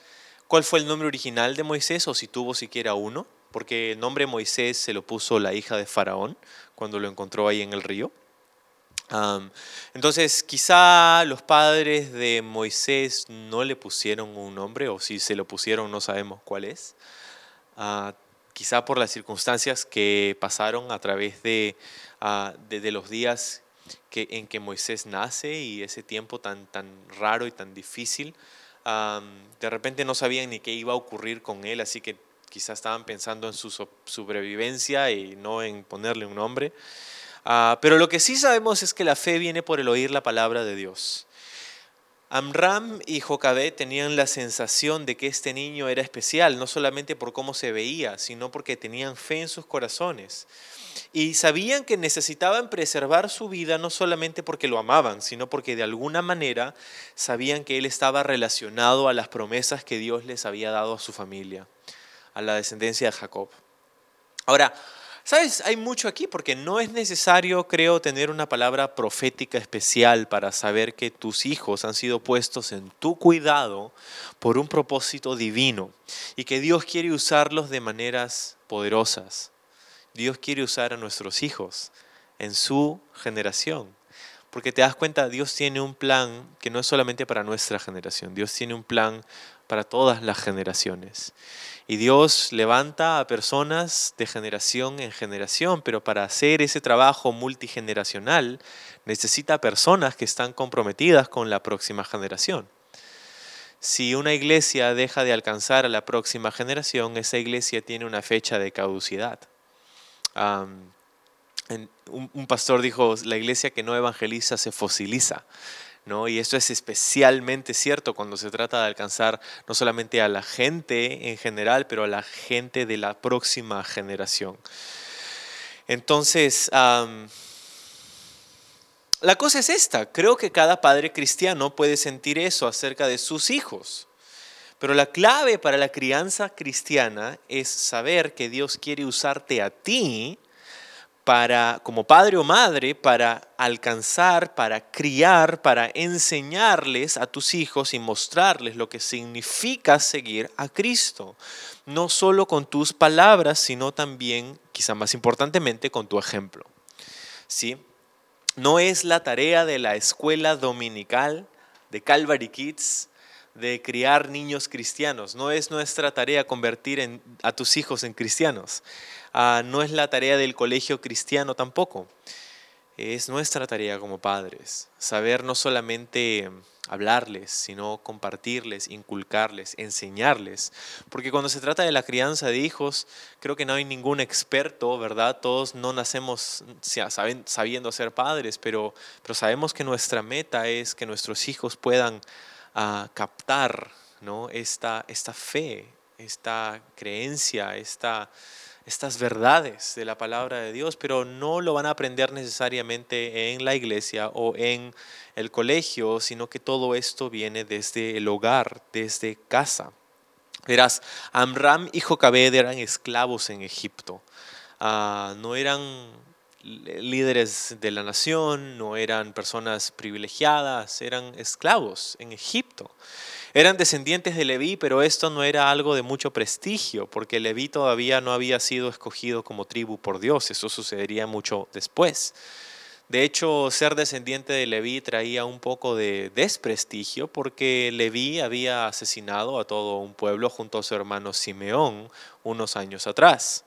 cuál 0.49 0.64
fue 0.64 0.78
el 0.78 0.87
nombre 0.87 1.08
original 1.08 1.56
de 1.56 1.62
Moisés 1.62 2.06
o 2.08 2.14
si 2.14 2.28
tuvo 2.28 2.54
siquiera 2.54 2.94
uno, 2.94 3.26
porque 3.50 3.92
el 3.92 4.00
nombre 4.00 4.26
Moisés 4.26 4.76
se 4.76 4.92
lo 4.92 5.02
puso 5.02 5.38
la 5.38 5.54
hija 5.54 5.76
de 5.76 5.87
Faraón 5.87 6.37
cuando 6.75 6.99
lo 6.99 7.08
encontró 7.08 7.49
ahí 7.49 7.62
en 7.62 7.73
el 7.73 7.82
río 7.82 8.11
entonces, 9.94 10.42
quizá 10.42 11.25
los 11.25 11.42
padres 11.42 12.12
de 12.12 12.42
Moisés 12.42 13.26
no 13.28 13.62
le 13.64 13.76
pusieron 13.76 14.37
un 14.37 14.54
nombre, 14.54 14.88
o 14.88 14.99
si 14.99 15.20
se 15.20 15.37
lo 15.37 15.46
pusieron 15.46 15.90
no 15.90 16.00
sabemos 16.00 16.40
cuál 16.44 16.64
es. 16.64 16.96
Ah, 17.76 18.14
quizá 18.52 18.85
por 18.85 18.99
las 18.99 19.11
circunstancias 19.11 19.85
que 19.85 20.37
pasaron 20.40 20.90
a 20.90 20.99
través 20.99 21.42
de, 21.42 21.76
ah, 22.20 22.54
de, 22.68 22.90
los 22.90 23.08
días 23.08 23.62
que, 24.11 24.28
en 24.31 24.47
que 24.47 24.61
Moisés 24.61 25.07
nace 25.07 25.55
y 25.55 25.83
ese 25.83 26.02
tiempo 26.02 26.40
tan, 26.40 26.66
tan 26.66 26.87
raro 27.19 27.47
y 27.47 27.50
tan 27.50 27.75
difícil. 27.75 28.35
de 29.61 29.71
repente 29.71 30.05
no 30.05 30.14
sabían 30.14 30.50
ni 30.50 30.61
qué 30.61 30.73
iba 30.73 30.93
a 30.93 30.97
ocurrir 30.97 31.43
con 31.43 31.64
él, 31.64 31.81
así 31.81 32.00
que 32.00 32.16
quizá 32.49 32.73
estaban 32.73 33.05
pensando 33.05 33.49
en 33.49 33.52
su 33.52 33.71
sobrevivencia 34.05 35.11
y 35.11 35.37
no 35.37 35.62
en 35.62 35.85
ponerle 35.85 36.26
un 36.26 36.35
nombre. 36.35 36.73
Ah, 37.45 37.78
pero 37.81 37.99
lo 37.99 38.09
que 38.09 38.19
sí 38.19 38.37
sabemos 38.37 38.83
es 38.83 38.93
que 38.93 39.05
la 39.05 39.14
fe 39.14 39.38
viene 39.38 39.62
por 39.62 39.78
el 39.78 39.88
oír 39.88 40.11
la 40.11 40.23
palabra 40.23 40.64
de 40.64 40.75
Dios. 40.75 41.25
Amram 42.28 42.99
y 43.06 43.21
Jocabé 43.21 43.71
tenían 43.71 44.16
la 44.16 44.26
sensación 44.26 45.06
de 45.06 45.16
que 45.16 45.28
este 45.28 45.54
niño 45.54 45.88
era 45.88 46.02
especial, 46.02 46.59
no 46.59 46.66
solamente 46.66 47.14
por 47.14 47.33
cómo 47.33 47.54
se 47.54 47.71
veía, 47.71 48.18
sino 48.18 48.50
porque 48.50 48.76
tenían 48.76 49.16
fe 49.16 49.42
en 49.42 49.49
sus 49.49 49.64
corazones. 49.64 50.49
Y 51.12 51.35
sabían 51.35 51.85
que 51.85 51.97
necesitaban 51.97 52.68
preservar 52.68 53.30
su 53.30 53.49
vida 53.49 53.78
no 53.78 53.90
solamente 53.90 54.42
porque 54.42 54.66
lo 54.66 54.78
amaban, 54.78 55.23
sino 55.23 55.49
porque 55.49 55.76
de 55.76 55.85
alguna 55.85 56.21
manera 56.21 56.75
sabían 57.14 57.62
que 57.62 57.78
él 57.78 57.87
estaba 57.87 58.25
relacionado 58.25 59.09
a 59.09 59.14
las 59.14 59.28
promesas 59.28 59.85
que 59.85 59.99
Dios 59.99 60.25
les 60.25 60.47
había 60.47 60.73
dado 60.73 60.95
a 60.95 60.99
su 60.99 61.12
familia, 61.12 61.68
a 62.35 62.42
la 62.42 62.54
descendencia 62.54 63.09
de 63.09 63.16
Jacob. 63.16 63.50
Ahora, 64.47 64.75
Sabes, 65.26 65.61
hay 65.62 65.76
mucho 65.76 66.06
aquí 66.06 66.28
porque 66.28 66.54
no 66.54 66.78
es 66.78 66.92
necesario, 66.92 67.66
creo, 67.66 68.00
tener 68.00 68.30
una 68.30 68.49
palabra 68.49 68.95
profética 68.95 69.59
especial 69.59 70.28
para 70.28 70.52
saber 70.52 70.95
que 70.95 71.11
tus 71.11 71.47
hijos 71.47 71.85
han 71.85 71.95
sido 71.95 72.21
puestos 72.21 72.71
en 72.71 72.92
tu 73.00 73.16
cuidado 73.16 73.92
por 74.38 74.56
un 74.56 74.68
propósito 74.68 75.35
divino 75.35 75.90
y 76.37 76.45
que 76.45 76.61
Dios 76.61 76.85
quiere 76.85 77.11
usarlos 77.11 77.71
de 77.71 77.80
maneras 77.80 78.56
poderosas. 78.68 79.50
Dios 80.14 80.38
quiere 80.38 80.62
usar 80.62 80.92
a 80.92 80.97
nuestros 80.97 81.42
hijos 81.42 81.90
en 82.38 82.54
su 82.54 83.00
generación. 83.12 83.97
Porque 84.50 84.71
te 84.71 84.83
das 84.83 84.95
cuenta, 84.95 85.28
Dios 85.28 85.52
tiene 85.56 85.80
un 85.80 85.97
plan 85.97 86.49
que 86.61 86.71
no 86.71 86.78
es 86.78 86.87
solamente 86.87 87.26
para 87.26 87.42
nuestra 87.42 87.80
generación, 87.80 88.33
Dios 88.33 88.52
tiene 88.52 88.75
un 88.75 88.85
plan 88.85 89.25
para 89.66 89.85
todas 89.85 90.23
las 90.23 90.38
generaciones. 90.38 91.32
Y 91.88 91.96
Dios 91.96 92.52
levanta 92.52 93.20
a 93.20 93.28
personas 93.28 94.14
de 94.18 94.26
generación 94.26 94.99
en 94.99 95.12
generación, 95.12 95.82
pero 95.82 96.02
para 96.02 96.25
hacer 96.25 96.61
ese 96.61 96.80
trabajo 96.80 97.30
multigeneracional 97.30 98.58
necesita 99.04 99.61
personas 99.61 100.16
que 100.16 100.25
están 100.25 100.52
comprometidas 100.52 101.28
con 101.28 101.49
la 101.49 101.62
próxima 101.62 102.02
generación. 102.02 102.68
Si 103.78 104.16
una 104.16 104.32
iglesia 104.32 104.94
deja 104.94 105.23
de 105.23 105.32
alcanzar 105.32 105.87
a 105.87 105.88
la 105.88 106.04
próxima 106.04 106.50
generación, 106.50 107.16
esa 107.16 107.38
iglesia 107.38 107.82
tiene 107.82 108.04
una 108.04 108.20
fecha 108.20 108.58
de 108.58 108.73
caducidad. 108.73 109.38
un 110.35 112.46
pastor 112.49 112.82
dijo, 112.82 113.14
la 113.25 113.37
iglesia 113.37 113.70
que 113.70 113.85
no 113.85 113.94
evangeliza 113.94 114.56
se 114.56 114.73
fosiliza. 114.73 115.44
Y 116.28 116.38
esto 116.38 116.56
es 116.56 116.70
especialmente 116.70 117.75
cierto 117.75 118.14
cuando 118.14 118.36
se 118.36 118.48
trata 118.50 118.80
de 118.80 118.86
alcanzar 118.86 119.40
no 119.66 119.75
solamente 119.75 120.22
a 120.22 120.28
la 120.28 120.40
gente 120.42 121.30
en 121.30 121.36
general, 121.36 121.88
pero 121.88 122.04
a 122.04 122.06
la 122.06 122.22
gente 122.22 122.86
de 122.86 122.96
la 122.96 123.20
próxima 123.20 123.82
generación. 123.82 124.56
Entonces, 125.88 126.70
la 126.72 127.28
cosa 129.36 129.58
es 129.58 129.68
esta, 129.68 130.12
creo 130.12 130.36
que 130.36 130.52
cada 130.52 130.80
padre 130.80 131.12
cristiano 131.12 131.75
puede 131.75 131.96
sentir 131.96 132.38
eso 132.38 132.68
acerca 132.68 133.08
de 133.08 133.18
sus 133.18 133.50
hijos. 133.50 134.06
Pero 134.78 134.94
la 134.94 135.06
clave 135.06 135.58
para 135.58 135.76
la 135.76 135.88
crianza 135.88 136.50
cristiana 136.50 137.40
es 137.48 137.68
saber 137.68 138.34
que 138.34 138.48
Dios 138.48 138.78
quiere 138.80 139.04
usarte 139.04 139.60
a 139.60 139.70
ti 139.70 140.38
para, 141.26 141.80
como 141.83 142.04
padre 142.04 142.37
o 142.37 142.45
madre, 142.45 142.95
para 142.95 143.49
alcanzar, 143.59 144.54
para 144.54 144.92
criar, 144.92 145.61
para 145.61 145.90
enseñarles 145.92 147.16
a 147.16 147.26
tus 147.26 147.52
hijos 147.54 147.95
y 147.95 147.99
mostrarles 147.99 148.76
lo 148.76 148.88
que 148.88 149.00
significa 149.00 149.99
seguir 149.99 150.52
a 150.56 150.68
Cristo. 150.68 151.35
No 151.85 152.09
solo 152.09 152.47
con 152.47 152.64
tus 152.64 152.92
palabras, 152.92 153.59
sino 153.59 153.92
también, 153.92 154.61
quizá 154.71 154.95
más 154.95 155.14
importantemente, 155.14 155.90
con 155.90 156.06
tu 156.06 156.16
ejemplo. 156.21 156.64
¿Sí? 157.49 157.76
No 158.54 158.78
es 158.78 159.02
la 159.02 159.25
tarea 159.25 159.64
de 159.64 159.80
la 159.80 159.97
escuela 159.97 160.54
dominical 160.54 161.49
de 161.90 162.02
Calvary 162.02 162.50
Kids 162.50 163.09
de 163.56 163.83
criar 163.83 164.28
niños 164.28 164.68
cristianos. 164.68 165.35
No 165.35 165.50
es 165.50 165.71
nuestra 165.71 166.12
tarea 166.12 166.47
convertir 166.47 167.21
a 167.42 167.52
tus 167.52 167.76
hijos 167.76 168.04
en 168.04 168.12
cristianos. 168.12 168.83
Ah, 169.38 169.61
no 169.62 169.83
es 169.83 169.90
la 169.90 170.09
tarea 170.09 170.38
del 170.38 170.55
colegio 170.55 171.02
cristiano 171.02 171.55
tampoco. 171.55 172.09
Es 172.97 173.28
nuestra 173.28 173.66
tarea 173.66 173.99
como 173.99 174.16
padres, 174.16 174.88
saber 174.97 175.45
no 175.45 175.55
solamente 175.55 176.50
hablarles, 176.88 177.50
sino 177.50 177.99
compartirles, 178.02 178.88
inculcarles, 178.88 179.75
enseñarles. 179.76 180.73
Porque 181.11 181.31
cuando 181.31 181.50
se 181.50 181.61
trata 181.61 181.83
de 181.83 181.93
la 181.93 182.02
crianza 182.02 182.47
de 182.47 182.57
hijos, 182.57 183.07
creo 183.38 183.57
que 183.57 183.66
no 183.66 183.75
hay 183.75 183.85
ningún 183.85 184.21
experto, 184.21 184.99
¿verdad? 184.99 185.38
Todos 185.43 185.75
no 185.75 185.93
nacemos 185.93 186.64
sabiendo 186.81 187.93
ser 187.93 188.14
padres, 188.14 188.57
pero, 188.57 188.95
sabemos 189.35 189.75
que 189.75 189.85
nuestra 189.85 190.23
meta 190.23 190.66
es 190.66 190.95
que 190.95 191.05
nuestros 191.05 191.47
hijos 191.49 191.76
puedan 191.76 192.23
ah, 192.75 193.11
captar 193.12 193.90
esta 194.50 195.35
fe, 195.35 195.93
esta 196.16 196.81
creencia, 196.95 197.76
esta 197.76 198.31
estas 198.87 199.19
verdades 199.19 199.95
de 199.97 200.05
la 200.05 200.16
palabra 200.16 200.59
de 200.61 200.73
Dios, 200.73 200.97
pero 200.97 201.25
no 201.25 201.61
lo 201.61 201.75
van 201.75 201.87
a 201.87 201.90
aprender 201.90 202.33
necesariamente 202.33 203.52
en 203.52 203.64
la 203.64 203.75
iglesia 203.75 204.28
o 204.28 204.55
en 204.57 204.95
el 205.35 205.50
colegio, 205.50 206.21
sino 206.21 206.49
que 206.49 206.61
todo 206.61 206.95
esto 206.95 207.28
viene 207.28 207.64
desde 207.64 208.16
el 208.16 208.28
hogar, 208.28 208.83
desde 208.93 209.37
casa. 209.49 209.93
Verás, 210.69 211.02
Amram 211.33 211.88
y 211.93 212.00
Jocabed 212.00 212.55
eran 212.55 212.78
esclavos 212.78 213.50
en 213.50 213.62
Egipto. 213.62 214.23
Ah, 214.78 215.35
no 215.38 215.57
eran 215.57 215.81
líderes 216.62 217.76
de 217.81 217.90
la 217.90 218.02
nación, 218.02 218.78
no 218.78 218.97
eran 218.97 219.33
personas 219.33 219.90
privilegiadas, 219.90 221.02
eran 221.02 221.35
esclavos 221.38 222.16
en 222.21 222.33
Egipto. 222.33 222.90
Eran 223.55 223.76
descendientes 223.76 224.37
de 224.37 224.45
Leví, 224.45 224.76
pero 224.76 225.03
esto 225.03 225.31
no 225.31 225.43
era 225.43 225.71
algo 225.71 225.95
de 225.95 226.03
mucho 226.03 226.33
prestigio, 226.33 227.07
porque 227.07 227.41
Leví 227.41 227.69
todavía 227.69 228.21
no 228.21 228.33
había 228.33 228.61
sido 228.61 228.88
escogido 228.88 229.45
como 229.45 229.65
tribu 229.65 229.99
por 229.99 230.19
Dios, 230.19 230.50
eso 230.50 230.69
sucedería 230.69 231.26
mucho 231.26 231.69
después. 231.73 232.35
De 233.09 233.23
hecho, 233.23 233.71
ser 233.71 233.95
descendiente 233.95 234.53
de 234.53 234.67
Leví 234.67 235.00
traía 235.00 235.45
un 235.45 235.61
poco 235.61 235.95
de 235.95 236.33
desprestigio 236.35 237.29
porque 237.29 237.91
Leví 237.93 238.41
había 238.41 238.88
asesinado 238.88 239.61
a 239.61 239.65
todo 239.65 239.99
un 239.99 240.12
pueblo 240.12 240.50
junto 240.50 240.79
a 240.79 240.83
su 240.83 240.95
hermano 240.97 241.33
Simeón 241.33 242.11
unos 242.43 242.75
años 242.75 243.07
atrás. 243.07 243.65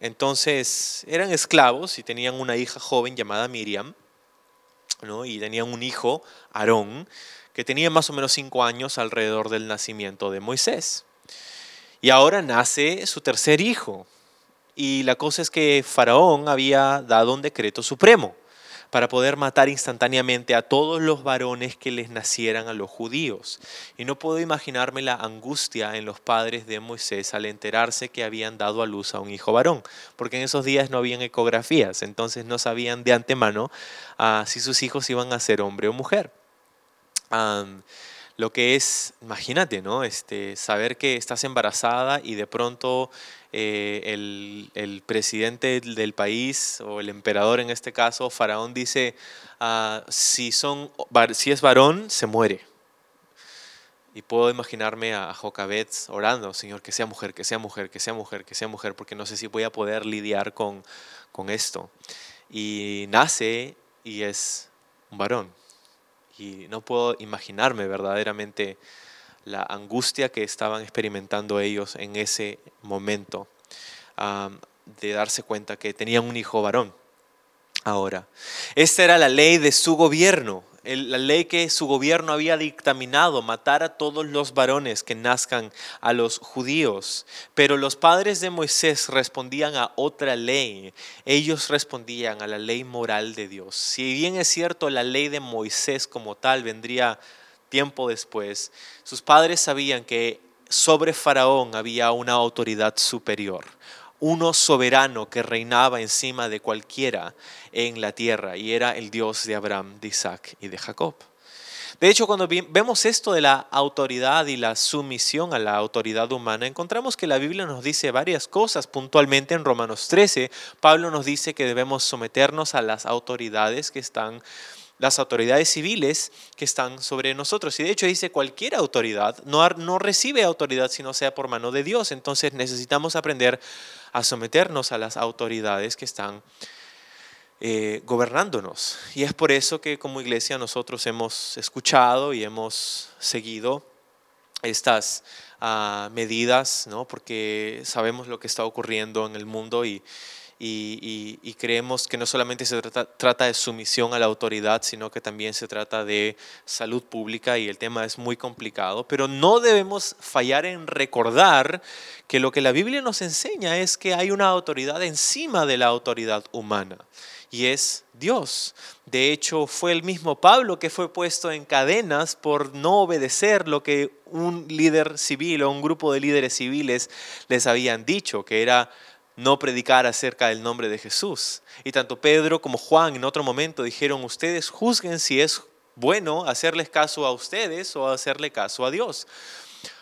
entonces, 0.00 1.04
eran 1.06 1.30
esclavos 1.30 2.00
y 2.00 2.02
tenían 2.02 2.34
una 2.34 2.56
hija 2.56 2.80
joven 2.80 3.14
llamada 3.14 3.46
Miriam, 3.46 3.94
¿no? 5.02 5.24
y 5.24 5.38
tenían 5.38 5.72
un 5.72 5.84
hijo, 5.84 6.24
Aarón, 6.52 7.08
que 7.58 7.64
tenía 7.64 7.90
más 7.90 8.08
o 8.08 8.12
menos 8.12 8.30
cinco 8.30 8.62
años 8.62 8.98
alrededor 8.98 9.48
del 9.48 9.66
nacimiento 9.66 10.30
de 10.30 10.38
Moisés. 10.38 11.04
Y 12.00 12.10
ahora 12.10 12.40
nace 12.40 13.04
su 13.08 13.20
tercer 13.20 13.60
hijo. 13.60 14.06
Y 14.76 15.02
la 15.02 15.16
cosa 15.16 15.42
es 15.42 15.50
que 15.50 15.84
Faraón 15.84 16.48
había 16.48 17.02
dado 17.02 17.34
un 17.34 17.42
decreto 17.42 17.82
supremo 17.82 18.36
para 18.90 19.08
poder 19.08 19.36
matar 19.36 19.68
instantáneamente 19.68 20.54
a 20.54 20.62
todos 20.62 21.02
los 21.02 21.24
varones 21.24 21.76
que 21.76 21.90
les 21.90 22.10
nacieran 22.10 22.68
a 22.68 22.74
los 22.74 22.88
judíos. 22.88 23.58
Y 23.96 24.04
no 24.04 24.16
puedo 24.16 24.38
imaginarme 24.38 25.02
la 25.02 25.14
angustia 25.14 25.96
en 25.96 26.04
los 26.04 26.20
padres 26.20 26.64
de 26.68 26.78
Moisés 26.78 27.34
al 27.34 27.44
enterarse 27.44 28.08
que 28.08 28.22
habían 28.22 28.56
dado 28.56 28.82
a 28.82 28.86
luz 28.86 29.16
a 29.16 29.20
un 29.20 29.30
hijo 29.30 29.52
varón, 29.52 29.82
porque 30.14 30.36
en 30.36 30.44
esos 30.44 30.64
días 30.64 30.90
no 30.90 30.98
habían 30.98 31.22
ecografías, 31.22 32.02
entonces 32.02 32.44
no 32.44 32.56
sabían 32.58 33.02
de 33.02 33.14
antemano 33.14 33.72
ah, 34.16 34.44
si 34.46 34.60
sus 34.60 34.84
hijos 34.84 35.10
iban 35.10 35.32
a 35.32 35.40
ser 35.40 35.60
hombre 35.60 35.88
o 35.88 35.92
mujer 35.92 36.37
lo 37.30 38.52
que 38.52 38.76
es, 38.76 39.14
imagínate, 39.20 39.82
¿no? 39.82 40.04
Este, 40.04 40.54
saber 40.54 40.96
que 40.96 41.16
estás 41.16 41.42
embarazada 41.42 42.20
y 42.22 42.36
de 42.36 42.46
pronto 42.46 43.10
eh, 43.52 44.00
el, 44.74 45.02
presidente 45.04 45.80
del 45.80 46.12
país 46.12 46.80
o 46.80 47.00
el 47.00 47.08
emperador 47.08 47.58
en 47.58 47.70
este 47.70 47.92
caso, 47.92 48.30
Faraón, 48.30 48.74
dice, 48.74 49.16
ah, 49.58 50.04
si, 50.08 50.52
son, 50.52 50.90
si 51.32 51.50
es 51.50 51.60
varón, 51.60 52.10
se 52.10 52.26
muere. 52.26 52.60
Y 54.14 54.22
puedo 54.22 54.50
imaginarme 54.50 55.14
a 55.14 55.34
Jocabet 55.34 55.88
orando, 56.08 56.54
Señor, 56.54 56.80
que 56.80 56.92
sea 56.92 57.06
mujer, 57.06 57.34
que 57.34 57.42
sea 57.42 57.58
mujer, 57.58 57.90
que 57.90 57.98
sea 57.98 58.14
mujer, 58.14 58.44
que 58.44 58.54
sea 58.54 58.68
mujer, 58.68 58.94
porque 58.94 59.16
no 59.16 59.26
sé 59.26 59.36
si 59.36 59.48
voy 59.48 59.64
a 59.64 59.72
poder 59.72 60.06
lidiar 60.06 60.54
con, 60.54 60.84
con 61.32 61.50
esto. 61.50 61.90
Y 62.50 63.06
nace 63.08 63.76
y 64.04 64.22
es 64.22 64.68
un 65.10 65.18
varón 65.18 65.58
y 66.38 66.66
no 66.68 66.80
puedo 66.80 67.16
imaginarme 67.18 67.86
verdaderamente 67.86 68.78
la 69.44 69.62
angustia 69.62 70.30
que 70.30 70.44
estaban 70.44 70.82
experimentando 70.82 71.60
ellos 71.60 71.96
en 71.96 72.16
ese 72.16 72.58
momento 72.82 73.48
de 75.00 75.12
darse 75.12 75.42
cuenta 75.42 75.76
que 75.76 75.94
tenían 75.94 76.24
un 76.24 76.36
hijo 76.36 76.62
varón. 76.62 76.94
Ahora, 77.84 78.26
esta 78.74 79.04
era 79.04 79.18
la 79.18 79.28
ley 79.28 79.58
de 79.58 79.72
su 79.72 79.96
gobierno. 79.96 80.64
La 80.96 81.18
ley 81.18 81.44
que 81.44 81.68
su 81.68 81.86
gobierno 81.86 82.32
había 82.32 82.56
dictaminado, 82.56 83.42
matar 83.42 83.82
a 83.82 83.96
todos 83.96 84.24
los 84.26 84.54
varones 84.54 85.02
que 85.02 85.14
nazcan 85.14 85.72
a 86.00 86.12
los 86.12 86.38
judíos. 86.38 87.26
Pero 87.54 87.76
los 87.76 87.96
padres 87.96 88.40
de 88.40 88.50
Moisés 88.50 89.08
respondían 89.08 89.76
a 89.76 89.92
otra 89.96 90.34
ley. 90.36 90.94
Ellos 91.26 91.68
respondían 91.68 92.40
a 92.42 92.46
la 92.46 92.58
ley 92.58 92.84
moral 92.84 93.34
de 93.34 93.48
Dios. 93.48 93.76
Si 93.76 94.14
bien 94.14 94.36
es 94.36 94.48
cierto, 94.48 94.88
la 94.88 95.02
ley 95.02 95.28
de 95.28 95.40
Moisés 95.40 96.06
como 96.06 96.36
tal 96.36 96.62
vendría 96.62 97.20
tiempo 97.68 98.08
después, 98.08 98.72
sus 99.04 99.20
padres 99.20 99.60
sabían 99.60 100.04
que 100.04 100.40
sobre 100.70 101.12
Faraón 101.12 101.74
había 101.74 102.12
una 102.12 102.32
autoridad 102.32 102.94
superior 102.96 103.64
uno 104.20 104.52
soberano 104.52 105.28
que 105.28 105.42
reinaba 105.42 106.00
encima 106.00 106.48
de 106.48 106.60
cualquiera 106.60 107.34
en 107.72 108.00
la 108.00 108.12
tierra 108.12 108.56
y 108.56 108.72
era 108.72 108.96
el 108.96 109.10
Dios 109.10 109.44
de 109.44 109.54
Abraham, 109.54 110.00
de 110.00 110.08
Isaac 110.08 110.56
y 110.60 110.68
de 110.68 110.78
Jacob. 110.78 111.14
De 112.00 112.08
hecho, 112.08 112.28
cuando 112.28 112.46
vemos 112.46 113.04
esto 113.06 113.32
de 113.32 113.40
la 113.40 113.66
autoridad 113.72 114.46
y 114.46 114.56
la 114.56 114.76
sumisión 114.76 115.52
a 115.52 115.58
la 115.58 115.74
autoridad 115.74 116.30
humana, 116.30 116.68
encontramos 116.68 117.16
que 117.16 117.26
la 117.26 117.38
Biblia 117.38 117.66
nos 117.66 117.82
dice 117.82 118.12
varias 118.12 118.46
cosas. 118.46 118.86
Puntualmente 118.86 119.54
en 119.54 119.64
Romanos 119.64 120.06
13, 120.06 120.48
Pablo 120.78 121.10
nos 121.10 121.24
dice 121.24 121.54
que 121.54 121.64
debemos 121.64 122.04
someternos 122.04 122.76
a 122.76 122.82
las 122.82 123.04
autoridades 123.04 123.90
que 123.90 123.98
están 123.98 124.42
las 124.98 125.18
autoridades 125.18 125.68
civiles 125.68 126.32
que 126.56 126.64
están 126.64 127.02
sobre 127.02 127.34
nosotros. 127.34 127.78
Y 127.78 127.84
de 127.84 127.90
hecho 127.90 128.06
dice 128.06 128.30
cualquier 128.30 128.74
autoridad 128.74 129.42
no, 129.44 129.66
no 129.70 129.98
recibe 129.98 130.42
autoridad 130.42 130.90
si 130.90 131.02
no 131.02 131.14
sea 131.14 131.34
por 131.34 131.48
mano 131.48 131.70
de 131.70 131.84
Dios. 131.84 132.12
Entonces 132.12 132.52
necesitamos 132.52 133.16
aprender 133.16 133.60
a 134.12 134.24
someternos 134.24 134.92
a 134.92 134.98
las 134.98 135.16
autoridades 135.16 135.96
que 135.96 136.04
están 136.04 136.42
eh, 137.60 138.02
gobernándonos. 138.04 138.98
Y 139.14 139.22
es 139.22 139.32
por 139.32 139.52
eso 139.52 139.80
que 139.80 139.98
como 139.98 140.20
iglesia 140.20 140.58
nosotros 140.58 141.06
hemos 141.06 141.56
escuchado 141.56 142.32
y 142.32 142.44
hemos 142.44 143.10
seguido 143.18 143.84
estas 144.62 145.22
ah, 145.60 146.10
medidas, 146.12 146.86
¿no? 146.88 147.06
porque 147.06 147.82
sabemos 147.84 148.26
lo 148.26 148.40
que 148.40 148.48
está 148.48 148.64
ocurriendo 148.64 149.26
en 149.26 149.36
el 149.36 149.46
mundo 149.46 149.84
y, 149.84 150.02
y, 150.60 151.54
creemos 151.58 152.08
que 152.08 152.16
no 152.16 152.26
solamente 152.26 152.64
se 152.64 152.80
trata, 152.82 153.44
de 153.46 153.54
sumisión 153.54 154.14
a 154.14 154.18
la 154.18 154.26
autoridad, 154.26 154.82
sino 154.82 155.10
que 155.10 155.20
también 155.20 155.54
se 155.54 155.68
trata 155.68 156.04
de 156.04 156.36
salud 156.64 157.02
pública 157.02 157.58
y 157.58 157.68
el 157.68 157.78
tema 157.78 158.04
es 158.04 158.18
muy 158.18 158.36
complicado, 158.36 159.06
pero 159.06 159.28
no 159.28 159.60
debemos 159.60 160.16
fallar 160.20 160.66
en 160.66 160.86
recordar 160.86 161.82
que 162.26 162.40
lo 162.40 162.50
que 162.52 162.60
la 162.60 162.72
Biblia 162.72 163.02
nos 163.02 163.22
enseña 163.22 163.78
es 163.78 163.96
que 163.96 164.14
hay 164.14 164.30
una 164.30 164.48
autoridad 164.48 165.02
encima 165.02 165.66
de 165.66 165.78
la 165.78 165.86
autoridad 165.86 166.44
humana 166.52 166.98
y 167.50 167.66
es 167.66 168.04
Dios. 168.12 168.74
De 169.06 169.32
hecho, 169.32 169.66
fue 169.66 169.92
el 169.92 170.02
mismo 170.02 170.40
Pablo 170.40 170.78
que 170.78 170.90
fue 170.90 171.12
puesto 171.12 171.50
en 171.50 171.64
cadenas 171.64 172.36
por 172.36 172.74
no 172.74 173.00
obedecer 173.00 173.68
lo 173.68 173.82
que 173.82 174.10
un 174.26 174.66
líder 174.68 175.18
civil 175.18 175.62
o 175.62 175.70
un 175.70 175.80
grupo 175.80 176.12
de 176.12 176.20
líderes 176.20 176.54
civiles 176.54 177.08
les 177.48 177.66
habían 177.66 178.04
dicho, 178.04 178.44
que 178.44 178.62
era 178.62 178.90
no 179.38 179.56
predicar 179.56 180.04
acerca 180.04 180.48
del 180.48 180.64
nombre 180.64 180.88
de 180.88 180.98
Jesús. 180.98 181.62
Y 181.84 181.92
tanto 181.92 182.20
Pedro 182.20 182.60
como 182.60 182.76
Juan 182.76 183.14
en 183.14 183.24
otro 183.24 183.44
momento 183.44 183.84
dijeron, 183.84 184.24
ustedes 184.24 184.68
juzguen 184.68 185.20
si 185.20 185.40
es 185.40 185.62
bueno 185.94 186.44
hacerles 186.44 186.88
caso 186.88 187.24
a 187.24 187.30
ustedes 187.30 187.94
o 187.94 188.08
hacerle 188.08 188.50
caso 188.50 188.84
a 188.84 188.90
Dios. 188.90 189.28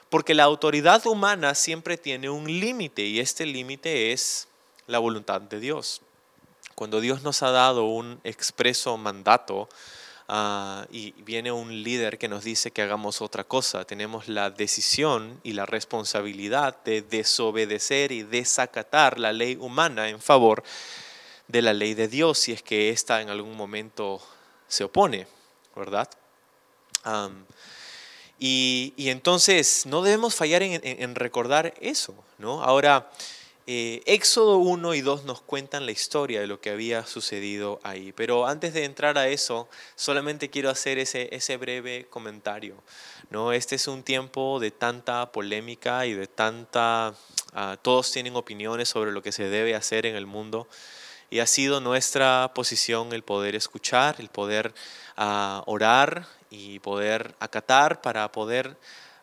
Porque 0.09 0.33
la 0.33 0.45
autoridad 0.45 1.07
humana 1.07 1.55
siempre 1.55 1.99
tiene 1.99 2.31
un 2.31 2.47
límite 2.47 3.03
y 3.03 3.21
este 3.21 3.45
límite 3.45 4.13
es 4.13 4.49
la 4.87 5.01
voluntad 5.01 5.43
de 5.43 5.61
Dios. 5.61 6.01
Cuando 6.75 7.03
Dios 7.03 7.23
nos 7.23 7.43
ha 7.43 7.51
dado 7.51 7.85
un 7.85 8.19
expreso 8.25 8.97
mandato, 8.97 9.69
Ah, 10.29 10.87
y 10.91 11.13
viene 11.23 11.53
un 11.53 11.85
líder 11.85 12.19
que 12.19 12.29
nos 12.29 12.43
dice 12.43 12.73
que 12.73 12.83
hagamos 12.83 13.23
otra 13.23 13.45
cosa. 13.45 13.85
Tenemos 13.85 14.27
la 14.27 14.51
decisión 14.51 15.41
y 15.45 15.53
la 15.53 15.67
responsabilidad 15.67 16.83
de 16.85 17.03
desobedecer 17.03 18.11
y 18.11 18.25
desacatar 18.25 19.21
la 19.21 19.33
ley 19.33 19.57
humana 19.61 20.09
en 20.09 20.21
favor 20.21 20.65
de 21.47 21.63
la 21.63 21.73
ley 21.73 21.95
de 21.95 22.09
Dios 22.09 22.39
si 22.39 22.53
es 22.53 22.63
que 22.63 22.91
ésta 22.91 23.23
en 23.23 23.31
algún 23.31 23.57
momento 23.57 24.21
se 24.67 24.85
opone, 24.85 25.29
¿verdad? 25.75 26.09
y, 28.41 28.93
entonces 28.97 29.87
no 29.87 30.03
debemos 30.03 30.35
fallar 30.35 30.65
en, 30.65 30.81
en 30.83 31.15
recordar 31.15 31.73
eso, 31.81 32.15
¿no? 32.39 32.65
Ahora, 32.65 33.09
eh, 33.69 34.03
Éxodo 34.07 34.59
1 34.59 34.95
y 34.95 35.01
2 35.01 35.25
nos 35.25 35.41
cuentan 35.41 35.87
la 35.87 35.93
historia 35.93 36.41
de 36.41 36.47
lo 36.47 36.61
que 36.61 36.71
había 36.71 37.05
sucedido 37.05 37.81
ahí. 37.83 38.13
Pero 38.13 38.47
antes 38.47 38.73
de 38.75 38.85
entrar 38.85 39.19
a 39.19 39.27
eso, 39.27 39.69
solamente 39.97 40.51
quiero 40.51 40.71
hacer 40.71 40.99
ese, 40.99 41.35
ese 41.35 41.57
breve 41.57 42.07
comentario. 42.09 42.77
¿no? 43.31 43.53
Este 43.53 43.75
es 43.75 43.89
un 43.89 44.05
tiempo 44.05 44.61
de 44.61 44.71
tanta 44.71 45.33
polémica 45.33 46.07
y 46.07 46.15
de 46.15 46.29
tanta... 46.29 47.15
Ah, 47.53 47.77
todos 47.83 48.13
tienen 48.13 48.37
opiniones 48.37 48.89
sobre 48.89 49.11
lo 49.11 49.23
que 49.23 49.33
se 49.33 49.49
debe 49.49 49.75
hacer 49.75 50.07
en 50.07 50.15
el 50.15 50.27
mundo. 50.27 50.69
Y 51.29 51.41
ha 51.41 51.47
sido 51.47 51.81
nuestra 51.81 52.53
posición 52.55 53.13
el 53.13 53.25
poder 53.25 53.57
escuchar, 53.57 54.17
el 54.21 54.29
poder 54.29 54.75
ah, 55.17 55.65
orar 55.67 56.27
y 56.51 56.79
poder 56.79 57.35
acatar 57.41 58.01
para 58.01 58.31
poder 58.31 58.77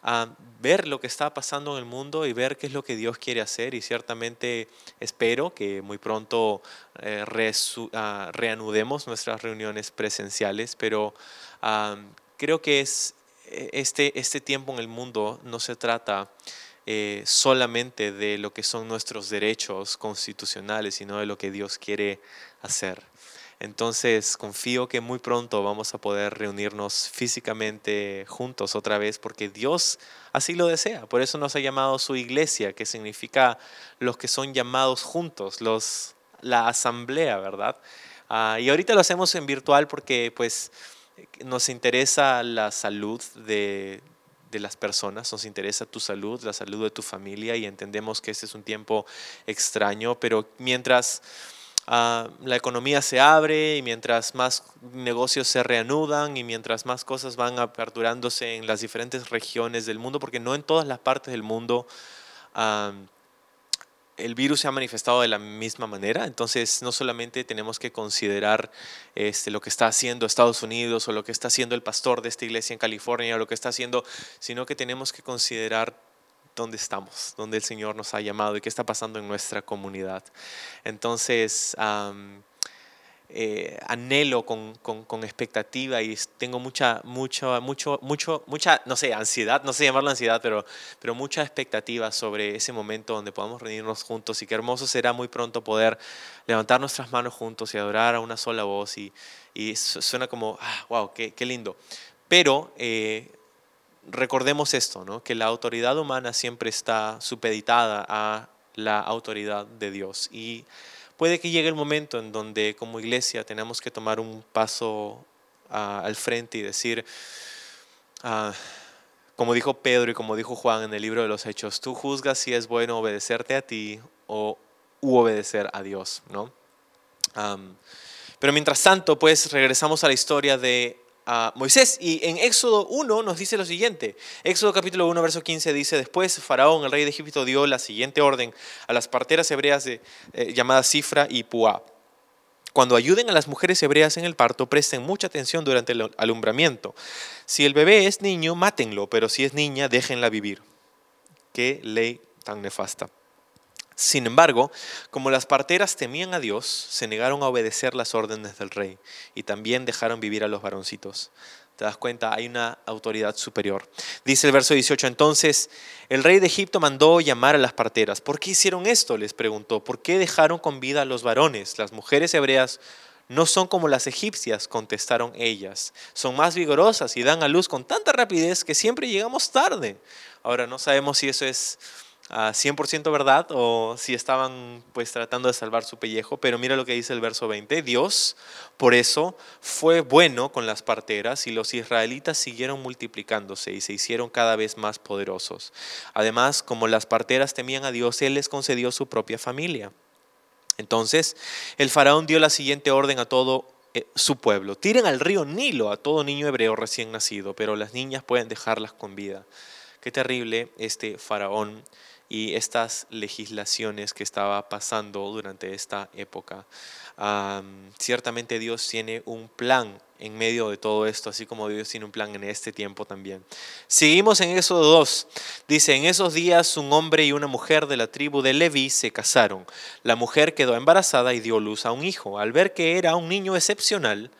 a 0.04 0.28
ver 0.60 0.88
lo 0.88 1.00
que 1.00 1.08
está 1.08 1.34
pasando 1.34 1.74
en 1.74 1.80
el 1.80 1.86
mundo 1.86 2.26
y 2.26 2.34
ver 2.34 2.58
qué 2.58 2.68
es 2.68 2.74
lo 2.74 2.84
que 2.84 2.96
Dios 2.96 3.18
quiere 3.18 3.42
hacer 3.42 3.74
y 3.74 3.82
ciertamente 3.82 4.68
espero 5.00 5.54
que 5.54 5.82
muy 5.82 5.98
pronto 5.98 6.62
eh, 7.02 7.26
ah, 7.94 8.30
reanudemos 8.34 9.08
nuestras 9.08 9.42
reuniones 9.42 9.92
presenciales, 9.92 10.76
pero 10.76 11.14
creo 12.38 12.62
que 12.62 12.82
es 12.82 13.16
e, 13.46 13.70
este, 13.74 14.18
este 14.20 14.42
tiempo 14.42 14.74
en 14.74 14.80
el 14.80 14.88
mundo 14.88 15.40
no 15.44 15.60
se 15.60 15.76
trata 15.76 16.30
eh, 16.86 17.24
solamente 17.26 18.12
de 18.12 18.38
lo 18.38 18.54
que 18.54 18.64
son 18.64 18.88
nuestros 18.88 19.30
derechos 19.30 19.96
constitucionales, 19.96 20.96
sino 20.96 21.18
de 21.18 21.26
lo 21.26 21.38
que 21.38 21.50
Dios 21.50 21.78
quiere 21.78 22.20
hacer. 22.62 23.02
Entonces 23.60 24.38
confío 24.38 24.88
que 24.88 25.02
muy 25.02 25.20
pronto 25.20 25.64
vamos 25.64 25.94
a 25.94 25.98
poder 25.98 26.38
reunirnos 26.38 27.10
físicamente 27.10 28.26
juntos 28.28 28.76
otra 28.76 28.98
vez 28.98 29.20
porque 29.20 29.50
Dios 29.50 30.00
así 30.34 30.54
lo 30.54 30.68
desea. 30.68 31.06
Por 31.06 31.22
eso 31.22 31.38
nos 31.38 31.56
ha 31.56 31.60
llamado 31.60 32.00
su 32.00 32.16
iglesia, 32.16 32.74
que 32.74 32.86
significa 32.86 33.58
los 34.00 34.18
que 34.18 34.28
son 34.28 34.54
llamados 34.54 35.04
juntos, 35.04 35.62
los, 35.62 36.16
la 36.42 36.68
asamblea, 36.68 37.38
¿verdad? 37.38 37.78
Ah, 38.30 38.58
y 38.60 38.70
ahorita 38.70 38.94
lo 38.94 39.02
hacemos 39.02 39.34
en 39.36 39.46
virtual 39.46 39.88
porque 39.88 40.34
pues 40.36 40.72
nos 41.46 41.70
interesa 41.70 42.42
la 42.44 42.72
salud 42.72 43.22
de, 43.36 44.02
de 44.54 44.60
las 44.60 44.78
personas, 44.78 45.32
nos 45.32 45.46
interesa 45.46 45.86
tu 45.86 46.00
salud, 46.00 46.42
la 46.44 46.54
salud 46.54 46.84
de 46.84 46.92
tu 46.92 47.02
familia 47.02 47.56
y 47.56 47.66
entendemos 47.66 48.22
que 48.22 48.32
este 48.32 48.46
es 48.46 48.56
un 48.56 48.64
tiempo 48.64 49.06
extraño, 49.46 50.20
pero 50.20 50.48
mientras 50.60 51.22
Ah, 51.86 52.30
la 52.42 52.56
economía 52.56 53.02
se 53.02 53.20
abre 53.20 53.76
y 53.78 53.82
mientras 53.82 54.36
más 54.36 54.64
negocios 54.94 55.50
se 55.50 55.64
reanudan 55.64 56.38
y 56.38 56.44
mientras 56.44 56.86
más 56.86 57.04
cosas 57.04 57.36
van 57.36 57.60
aperturándose 57.60 58.56
en 58.56 58.68
las 58.68 58.80
diferentes 58.80 59.30
regiones 59.30 59.86
del 59.86 60.00
mundo, 60.00 60.20
porque 60.20 60.40
no 60.40 60.56
en 60.56 60.64
todas 60.64 60.88
las 60.88 61.00
partes 61.00 61.32
del 61.32 61.44
mundo 61.44 61.86
el 64.18 64.36
virus 64.36 64.62
se 64.62 64.68
ha 64.68 64.72
manifestado 64.72 65.22
de 65.22 65.28
la 65.28 65.40
misma 65.40 65.88
manera, 65.88 66.26
entonces 66.26 66.82
no 66.84 66.92
solamente 66.92 67.44
tenemos 67.44 67.80
que 67.80 67.92
considerar 67.92 68.72
este, 69.16 69.50
lo 69.50 69.60
que 69.60 69.70
está 69.70 69.88
haciendo 69.88 70.26
Estados 70.26 70.62
Unidos 70.62 71.08
o 71.08 71.12
lo 71.12 71.24
que 71.24 71.32
está 71.32 71.48
haciendo 71.48 71.74
el 71.74 71.82
pastor 71.82 72.22
de 72.22 72.30
esta 72.30 72.46
iglesia 72.46 72.74
en 72.74 72.80
California 72.80 73.36
o 73.36 73.40
lo 73.40 73.48
que 73.48 73.56
está 73.56 73.70
haciendo, 73.70 74.06
sino 74.40 74.66
que 74.66 74.76
tenemos 74.76 75.12
que 75.12 75.24
considerar 75.24 76.00
dónde 76.56 76.78
estamos, 76.78 77.34
dónde 77.38 77.58
el 77.58 77.64
Señor 77.64 77.96
nos 77.96 78.14
ha 78.14 78.22
llamado 78.22 78.58
y 78.58 78.62
qué 78.62 78.70
está 78.70 78.86
pasando 78.86 79.20
en 79.20 79.28
nuestra 79.28 79.62
comunidad. 79.62 80.24
Entonces, 80.84 81.76
eh, 83.36 83.80
anhelo 83.88 84.46
con, 84.46 84.76
con, 84.76 85.24
expectativa 85.24 86.02
y 86.04 86.16
tengo 86.38 86.60
mucha, 86.60 87.02
mucho, 87.04 87.60
mucho, 87.62 87.98
mucho, 88.04 88.44
mucha, 88.46 88.82
no 88.86 88.96
sé, 88.96 89.12
ansiedad, 89.12 89.64
no 89.64 89.74
sé 89.74 89.86
llamarlo 89.86 90.12
ansiedad, 90.12 90.40
pero, 90.40 90.64
pero 91.00 91.16
mucha 91.16 91.42
expectativa 91.42 92.12
sobre 92.12 92.56
ese 92.56 92.72
momento 92.72 93.16
donde 93.16 93.32
podamos 93.32 93.60
reunirnos 93.60 94.04
juntos 94.04 94.40
y 94.44 94.46
qué 94.46 94.54
hermoso 94.54 94.86
será 94.86 95.14
muy 95.14 95.30
pronto 95.30 95.64
poder 95.64 95.98
levantar 96.46 96.80
nuestras 96.80 97.12
manos 97.12 97.34
juntos 97.34 97.74
y 97.74 97.80
adorar 97.80 98.14
a 98.14 98.20
una 98.20 98.38
sola 98.38 98.66
voz 98.66 99.00
y, 99.00 99.12
y 99.56 99.76
suena 99.76 100.28
como, 100.28 100.60
ah, 100.62 100.86
wow, 100.90 101.12
qué, 101.14 101.34
qué 101.34 101.48
lindo. 101.48 101.76
Pero 102.28 102.72
eh, 102.78 103.32
recordemos 104.08 104.74
esto, 104.74 105.06
¿no? 105.06 105.24
que 105.24 105.36
la 105.36 105.46
autoridad 105.46 105.98
humana 105.98 106.34
siempre 106.34 106.70
está 106.70 107.20
supeditada 107.22 108.06
a 108.08 108.50
la 108.76 109.00
autoridad 109.00 109.66
de 109.66 109.92
Dios. 109.92 110.30
Y 110.32 110.66
puede 111.18 111.40
que 111.40 111.50
llegue 111.50 111.68
el 111.68 111.76
momento 111.76 112.20
en 112.20 112.32
donde 112.32 112.76
como 112.76 113.00
iglesia 113.00 113.46
tenemos 113.46 113.82
que 113.82 113.92
tomar 113.92 114.20
un 114.20 114.44
paso 114.52 115.24
ah, 115.70 116.02
al 116.04 116.16
frente 116.16 116.58
y 116.58 116.62
decir, 116.62 117.06
ah, 118.24 118.54
como 119.36 119.54
dijo 119.54 119.74
Pedro 119.74 120.12
y 120.12 120.14
como 120.14 120.36
dijo 120.36 120.56
Juan 120.56 120.84
en 120.84 120.94
el 120.94 121.02
libro 121.02 121.22
de 121.22 121.28
los 121.28 121.46
Hechos, 121.46 121.82
tú 121.82 121.96
juzgas 121.96 122.38
si 122.38 122.54
es 122.54 122.68
bueno 122.68 123.00
obedecerte 123.00 123.56
a 123.56 123.62
ti 123.62 124.00
o 124.28 124.58
obedecer 125.02 125.70
a 125.74 125.82
Dios. 125.82 126.24
¿no? 126.30 126.52
pero 128.38 128.54
mientras 128.54 128.84
tanto, 128.84 129.18
pues 129.18 129.52
regresamos 129.52 130.04
a 130.04 130.08
la 130.08 130.14
historia 130.14 130.58
de 130.58 131.03
a 131.26 131.54
Moisés. 131.56 131.98
Y 132.02 132.20
en 132.24 132.38
Éxodo 132.38 132.88
1 132.88 133.24
nos 133.24 133.38
dice 133.38 133.58
lo 133.58 133.66
siguiente. 133.66 134.16
Éxodo 134.44 134.74
capítulo 134.74 135.08
1, 135.08 135.22
verso 135.22 135.42
15 135.42 135.74
dice, 135.74 135.98
después 135.98 136.40
Faraón, 136.40 136.86
el 136.86 136.92
rey 136.92 137.04
de 137.04 137.10
Egipto, 137.10 137.46
dio 137.46 137.68
la 137.68 137.80
siguiente 137.80 138.22
orden 138.22 138.54
a 138.88 138.94
las 138.94 139.08
parteras 139.08 139.50
hebreas 139.52 139.84
de, 139.84 140.02
eh, 140.34 140.54
llamadas 140.54 140.90
Cifra 140.90 141.28
y 141.30 141.44
Puá. 141.44 141.84
Cuando 142.74 142.96
ayuden 142.96 143.30
a 143.30 143.34
las 143.34 143.48
mujeres 143.48 143.82
hebreas 143.84 144.18
en 144.18 144.26
el 144.26 144.36
parto, 144.36 144.68
presten 144.68 145.04
mucha 145.04 145.28
atención 145.28 145.64
durante 145.64 145.92
el 145.92 146.10
alumbramiento. 146.18 146.96
Si 147.46 147.66
el 147.66 147.74
bebé 147.74 148.08
es 148.08 148.22
niño, 148.22 148.56
mátenlo, 148.56 149.08
pero 149.10 149.30
si 149.30 149.44
es 149.44 149.54
niña, 149.54 149.90
déjenla 149.90 150.30
vivir. 150.30 150.64
Qué 151.54 151.80
ley 151.84 152.20
tan 152.44 152.64
nefasta. 152.64 153.10
Sin 153.96 154.26
embargo, 154.26 154.72
como 155.12 155.32
las 155.32 155.46
parteras 155.46 155.96
temían 155.96 156.34
a 156.34 156.40
Dios, 156.40 156.66
se 156.66 157.08
negaron 157.08 157.44
a 157.44 157.48
obedecer 157.48 157.96
las 157.96 158.16
órdenes 158.16 158.58
del 158.58 158.70
rey 158.70 158.98
y 159.36 159.44
también 159.44 159.86
dejaron 159.86 160.20
vivir 160.20 160.44
a 160.44 160.48
los 160.48 160.62
varoncitos. 160.62 161.32
¿Te 161.76 161.86
das 161.86 161.98
cuenta? 161.98 162.34
Hay 162.34 162.46
una 162.46 162.78
autoridad 162.86 163.36
superior. 163.36 163.90
Dice 164.26 164.46
el 164.46 164.54
verso 164.54 164.76
18, 164.76 165.08
entonces 165.08 165.72
el 166.08 166.24
rey 166.24 166.40
de 166.40 166.46
Egipto 166.46 166.80
mandó 166.80 167.20
llamar 167.20 167.56
a 167.56 167.58
las 167.58 167.74
parteras. 167.74 168.22
¿Por 168.22 168.40
qué 168.40 168.52
hicieron 168.52 168.86
esto? 168.86 169.18
Les 169.18 169.34
preguntó. 169.34 169.84
¿Por 169.84 170.02
qué 170.02 170.20
dejaron 170.20 170.60
con 170.60 170.80
vida 170.80 171.02
a 171.02 171.06
los 171.06 171.24
varones? 171.24 171.80
Las 171.80 171.92
mujeres 171.92 172.34
hebreas 172.36 172.80
no 173.28 173.46
son 173.48 173.68
como 173.68 173.88
las 173.88 174.06
egipcias, 174.06 174.68
contestaron 174.68 175.32
ellas. 175.36 175.94
Son 176.14 176.36
más 176.36 176.54
vigorosas 176.54 177.18
y 177.18 177.24
dan 177.24 177.42
a 177.42 177.48
luz 177.48 177.68
con 177.68 177.86
tanta 177.86 178.12
rapidez 178.12 178.64
que 178.64 178.76
siempre 178.76 179.08
llegamos 179.08 179.52
tarde. 179.52 179.98
Ahora 180.44 180.68
no 180.68 180.78
sabemos 180.78 181.18
si 181.18 181.30
eso 181.30 181.46
es 181.46 181.80
100% 182.30 183.12
verdad 183.12 183.48
o 183.52 183.96
si 183.98 184.14
estaban 184.14 184.84
pues 184.94 185.12
tratando 185.12 185.50
de 185.50 185.54
salvar 185.54 185.84
su 185.84 185.98
pellejo, 185.98 186.38
pero 186.38 186.58
mira 186.58 186.76
lo 186.76 186.86
que 186.86 186.94
dice 186.94 187.14
el 187.14 187.22
verso 187.22 187.48
20, 187.48 187.82
Dios 187.82 188.38
por 188.78 188.94
eso 188.94 189.38
fue 189.62 190.02
bueno 190.02 190.52
con 190.52 190.66
las 190.66 190.82
parteras 190.82 191.48
y 191.48 191.52
los 191.52 191.74
israelitas 191.74 192.38
siguieron 192.38 192.82
multiplicándose 192.82 193.74
y 193.74 193.82
se 193.82 193.94
hicieron 193.94 194.30
cada 194.30 194.56
vez 194.56 194.78
más 194.78 195.00
poderosos. 195.00 195.74
Además, 196.14 196.64
como 196.64 196.88
las 196.88 197.06
parteras 197.06 197.54
temían 197.54 197.86
a 197.86 197.92
Dios, 197.92 198.22
Él 198.22 198.36
les 198.36 198.50
concedió 198.50 198.92
su 198.92 199.08
propia 199.08 199.38
familia. 199.38 199.92
Entonces, 200.78 201.36
el 201.78 201.90
faraón 201.90 202.26
dio 202.26 202.40
la 202.40 202.50
siguiente 202.50 202.90
orden 202.90 203.20
a 203.20 203.26
todo 203.26 203.68
eh, 203.94 204.08
su 204.16 204.38
pueblo. 204.38 204.76
Tiren 204.76 205.06
al 205.06 205.20
río 205.20 205.46
Nilo 205.46 205.92
a 205.92 205.98
todo 205.98 206.24
niño 206.24 206.48
hebreo 206.48 206.76
recién 206.76 207.12
nacido, 207.12 207.54
pero 207.54 207.76
las 207.76 207.94
niñas 207.94 208.24
pueden 208.24 208.48
dejarlas 208.48 208.94
con 208.94 209.16
vida. 209.16 209.46
Qué 210.02 210.12
terrible 210.12 210.70
este 210.80 211.18
faraón 211.20 211.84
y 212.30 212.56
estas 212.56 213.06
legislaciones 213.10 214.14
que 214.14 214.24
estaba 214.24 214.70
pasando 214.70 215.20
durante 215.30 215.74
esta 215.74 216.10
época. 216.16 216.66
ciertamente 218.00 218.60
Dios 218.60 218.88
tiene 218.88 219.22
un 219.26 219.48
plan 219.48 220.00
en 220.20 220.38
medio 220.38 220.70
de 220.70 220.78
todo 220.78 221.06
esto, 221.06 221.30
así 221.30 221.46
como 221.46 221.68
Dios 221.68 221.90
tiene 221.90 222.06
un 222.06 222.12
plan 222.12 222.34
en 222.34 222.46
este 222.46 222.72
tiempo 222.72 223.06
también. 223.06 223.44
Seguimos 223.88 224.40
en 224.40 224.58
Éxodo 224.58 224.84
2. 224.84 225.28
Dice, 225.68 225.96
en 225.96 226.06
esos 226.06 226.34
días 226.34 226.78
un 226.78 226.94
hombre 226.94 227.26
y 227.26 227.34
una 227.34 227.48
mujer 227.48 227.88
de 227.88 227.98
la 227.98 228.08
tribu 228.08 228.42
de 228.42 228.54
Leví 228.54 228.90
se 228.90 229.12
casaron. 229.12 229.66
La 230.02 230.16
mujer 230.16 230.56
quedó 230.56 230.76
embarazada 230.76 231.34
y 231.34 231.42
dio 231.42 231.60
luz 231.60 231.86
a 231.86 231.92
un 231.92 232.06
hijo. 232.06 232.40
Al 232.40 232.54
ver 232.54 232.74
que 232.74 232.98
era 232.98 233.16
un 233.18 233.28
niño 233.28 233.56
excepcional, 233.56 234.32